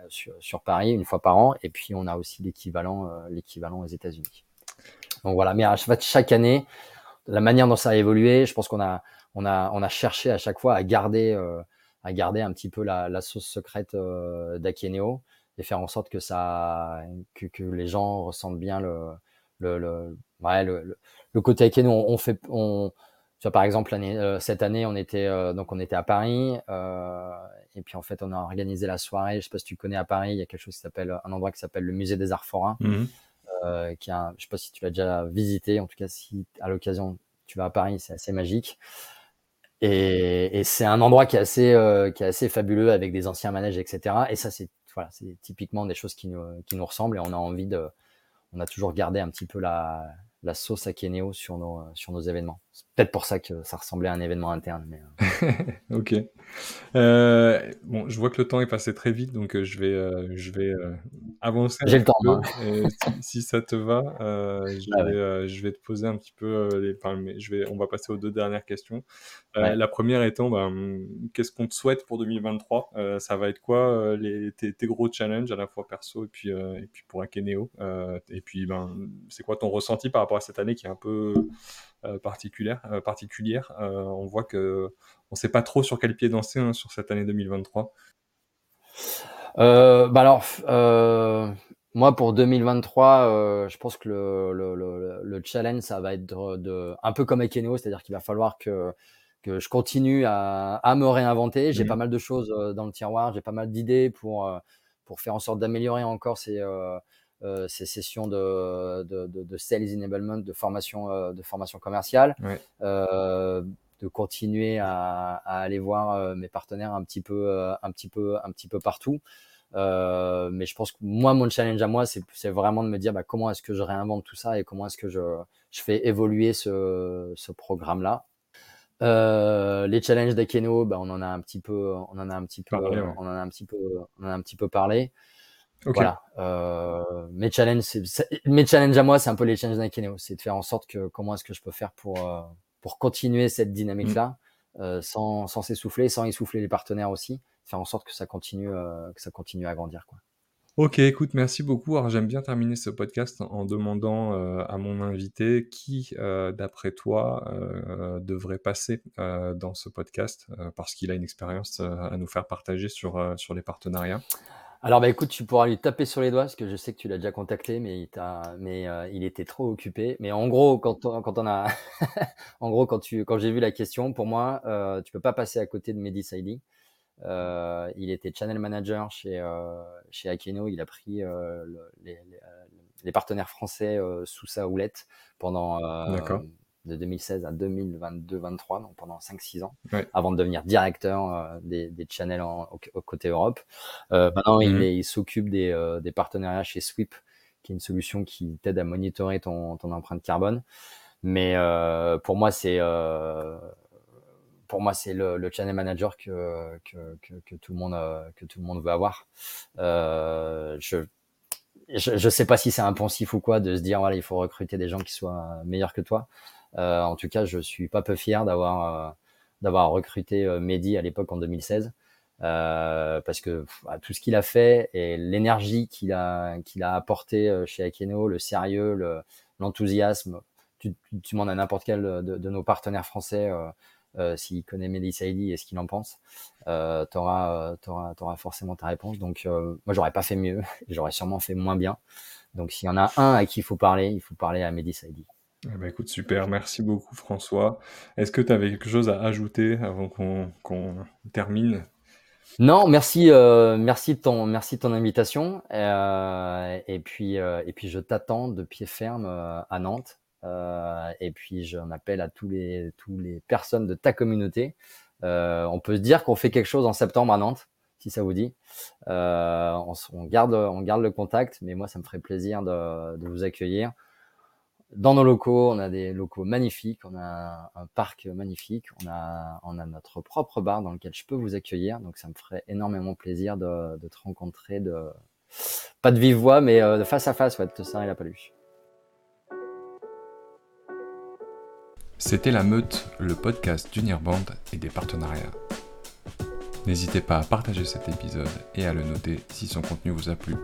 [0.08, 1.54] sur, sur, Paris, une fois par an.
[1.62, 4.44] Et puis, on a aussi l'équivalent, l'équivalent aux États-Unis.
[5.24, 6.64] Donc voilà, mais à chaque année,
[7.26, 9.02] la manière dont ça a évolué, je pense qu'on a,
[9.34, 11.62] on a, on a cherché à chaque fois à garder, euh,
[12.02, 15.22] à garder un petit peu la, la sauce secrète euh, d'Akeneo
[15.58, 17.02] et faire en sorte que ça,
[17.34, 19.10] que, que, les gens ressentent bien le,
[19.58, 20.98] le, le, ouais, le,
[21.32, 21.90] le, côté Akeneo.
[21.90, 22.92] On, fait, on,
[23.40, 26.58] tu vois, par exemple, euh, cette année, on était, euh, donc on était à Paris,
[26.68, 27.30] euh,
[27.74, 29.40] et puis en fait, on a organisé la soirée.
[29.40, 31.20] Je sais pas si tu connais à Paris, il y a quelque chose qui s'appelle,
[31.24, 32.76] un endroit qui s'appelle le Musée des Arts Forains.
[32.80, 33.04] Mmh
[33.64, 36.46] euh, qui a, je sais pas si tu l'as déjà visité, en tout cas si
[36.60, 38.78] à l'occasion tu vas à Paris, c'est assez magique.
[39.80, 43.26] Et, et c'est un endroit qui est assez, euh, qui est assez fabuleux avec des
[43.26, 44.26] anciens manèges, etc.
[44.28, 44.68] Et ça, c'est
[44.98, 47.88] voilà, c'est typiquement des choses qui nous, ressemblent et on a envie de,
[48.52, 50.12] on a toujours gardé un petit peu la,
[50.54, 50.92] sauce à
[51.32, 52.58] sur nos événements.
[52.98, 54.84] Peut-être pour ça que ça ressemblait à un événement interne.
[54.88, 55.00] Mais...
[55.22, 55.52] Euh.
[55.98, 56.16] ok.
[56.96, 60.36] Euh, bon, je vois que le temps est passé très vite, donc euh, je vais,
[60.36, 60.72] je vais
[61.40, 61.78] avancer.
[61.86, 62.18] J'ai le temps.
[62.26, 62.40] Hein.
[63.20, 66.96] si, ça te va, je, ah vais, je, vais, te poser un petit peu les.
[67.38, 69.04] je vais, on va passer aux deux dernières questions.
[69.54, 70.98] La première étant, ben,
[71.34, 75.52] qu'est-ce qu'on te souhaite pour 2023 Ça va être quoi les, tes, tes, gros challenges
[75.52, 77.70] à la fois perso et puis, et puis pour Akeneo
[78.28, 80.96] Et puis, ben, c'est quoi ton ressenti par rapport à cette année qui est un
[80.96, 81.34] peu
[82.22, 82.80] particulière.
[82.90, 83.72] Euh, particulière.
[83.80, 84.92] Euh, on voit que
[85.30, 87.92] on ne sait pas trop sur quel pied danser hein, sur cette année 2023.
[89.56, 90.44] bah alors,
[91.94, 97.12] moi pour 2023, je pense que le, le, le, challenge, ça va être de, un
[97.12, 98.92] peu comme Ekeno, c'est-à-dire qu'il va falloir que,
[99.42, 101.72] que je continue à, à me réinventer.
[101.72, 104.50] J'ai pas mal de choses dans le tiroir, j'ai pas mal d'idées pour,
[105.08, 106.98] pour faire en sorte d'améliorer encore ces, euh,
[107.68, 112.34] ces sessions de, de, de, de, sales enablement, de formation, euh, de formation commerciale,
[112.82, 113.62] euh,
[114.00, 118.52] de continuer à, à aller voir mes partenaires un petit peu, un petit peu, un
[118.52, 119.20] petit peu partout.
[119.74, 123.12] Euh, mais je pense que moi, mon challenge à moi, c'est vraiment de me dire
[123.12, 125.20] bah, comment est-ce que je réinvente tout ça et comment est-ce que je,
[125.70, 128.24] je fais évoluer ce, ce programme-là.
[129.02, 132.44] Euh, les challenges d'Akeno, bah, on en a un petit peu, on en a un
[132.46, 133.76] petit peu, on en a un petit peu,
[134.18, 135.12] on en a un petit peu parlé.
[135.84, 136.22] Voilà.
[136.38, 137.02] Euh,
[137.32, 137.84] mes challenges,
[138.46, 140.18] mes challenges à moi, c'est un peu les challenges d'Akeneo.
[140.18, 142.42] C'est de faire en sorte que comment est-ce que je peux faire pour euh,
[142.80, 144.38] pour continuer cette dynamique-là,
[144.76, 144.82] mmh.
[144.82, 148.70] euh, sans sans s'essouffler, sans essouffler les partenaires aussi, faire en sorte que ça continue
[148.70, 150.18] que ça continue à grandir, quoi.
[150.76, 151.96] Ok, écoute, merci beaucoup.
[151.96, 157.52] Alors j'aime bien terminer ce podcast en demandant à mon invité qui, d'après toi,
[158.22, 163.34] devrait passer dans ce podcast parce qu'il a une expérience à nous faire partager sur,
[163.36, 164.22] sur les partenariats.
[164.80, 166.98] Alors bah écoute, tu pourras lui taper sur les doigts parce que je sais que
[166.98, 168.08] tu l'as déjà contacté, mais il
[168.58, 170.16] mais euh, il était trop occupé.
[170.20, 171.66] Mais en gros, quand on, quand a,
[172.60, 175.32] en gros, quand tu, quand j'ai vu la question, pour moi, euh, tu peux pas
[175.32, 176.60] passer à côté de Mehdi.
[177.24, 180.68] Euh, il était channel manager chez euh, chez Akeno.
[180.68, 181.64] Il a pris euh,
[182.02, 182.38] les, les,
[183.02, 185.06] les, partenaires français sous sa houlette
[185.38, 185.80] pendant
[186.88, 189.74] de 2016 à 2022-23, donc pendant 5-6 ans,
[190.12, 193.60] avant de devenir directeur euh, des, des, channels en, au, côté Europe.
[194.12, 194.82] Euh, maintenant, il, mhm.
[194.82, 197.14] il s'occupe des, euh, des, partenariats chez Sweep,
[197.62, 200.62] qui est une solution qui t'aide à monitorer ton, ton, empreinte carbone.
[201.22, 201.56] Mais
[202.24, 202.78] pour moi, c'est
[204.68, 207.96] pour moi, c'est le, le, channel manager que, que, que, que, tout le monde
[208.36, 209.26] que tout le monde veut avoir.
[209.76, 211.06] je
[211.88, 214.22] je, je sais pas si c'est un poncif ou quoi de se dire voilà il
[214.22, 216.28] faut recruter des gens qui soient meilleurs que toi.
[216.76, 219.12] Euh, en tout cas, je suis pas peu fier d'avoir euh,
[219.62, 221.92] d'avoir recruté euh, Mehdi à l'époque en 2016.
[222.40, 226.94] Euh, parce que bah, tout ce qu'il a fait et l'énergie qu'il a qu'il a
[226.94, 229.22] apporté chez Akeno, le sérieux,
[229.58, 230.40] l'enthousiasme,
[230.78, 230.94] tu,
[231.24, 233.50] tu demandes à n'importe quel de, de, nos partenaires français
[234.18, 236.18] euh, s'il connaît Mehdi Saidi et ce qu'il en pense,
[236.68, 239.18] euh, t'auras auras, auras forcément ta réponse.
[239.18, 241.98] Donc moi j'aurais pas fait mieux, j'aurais sûrement fait moins bien.
[242.54, 244.70] Donc s'il y en a un à qui il faut parler, il faut parler à
[244.70, 245.26] Mehdi Saidi.
[245.66, 247.80] Eh ben, écoute, super, merci beaucoup François.
[248.16, 250.94] Est-ce que tu avais quelque chose à ajouter avant qu'on
[251.32, 251.84] termine?
[252.60, 255.62] Non, merci, euh, merci, de ton, merci de ton invitation.
[255.72, 260.20] Euh, et, puis, euh, et puis je t'attends de pied ferme à Nantes.
[260.44, 264.76] et puis j'en appelle à tous les, tous les personnes de ta communauté.
[265.22, 268.32] on peut se dire qu'on fait quelque chose en septembre à Nantes, si ça vous
[268.32, 268.54] dit.
[269.08, 273.92] On, garde, on garde le contact, mais moi ça me ferait plaisir de vous accueillir
[274.96, 279.60] dans nos locaux, on a des locaux magnifiques, on a un, parc magnifique, on a,
[279.86, 282.00] notre propre bar dans lequel je peux vous accueillir.
[282.00, 285.10] Donc ça me ferait énormément plaisir de, te rencontrer, de,
[286.00, 288.52] pas de vive voix, mais de face à face, ouais, de te la paluche.
[292.20, 295.52] C'était La Meute, le podcast d'Unirband et des partenariats.
[296.86, 300.34] N'hésitez pas à partager cet épisode et à le noter si son contenu vous a
[300.34, 300.56] plu.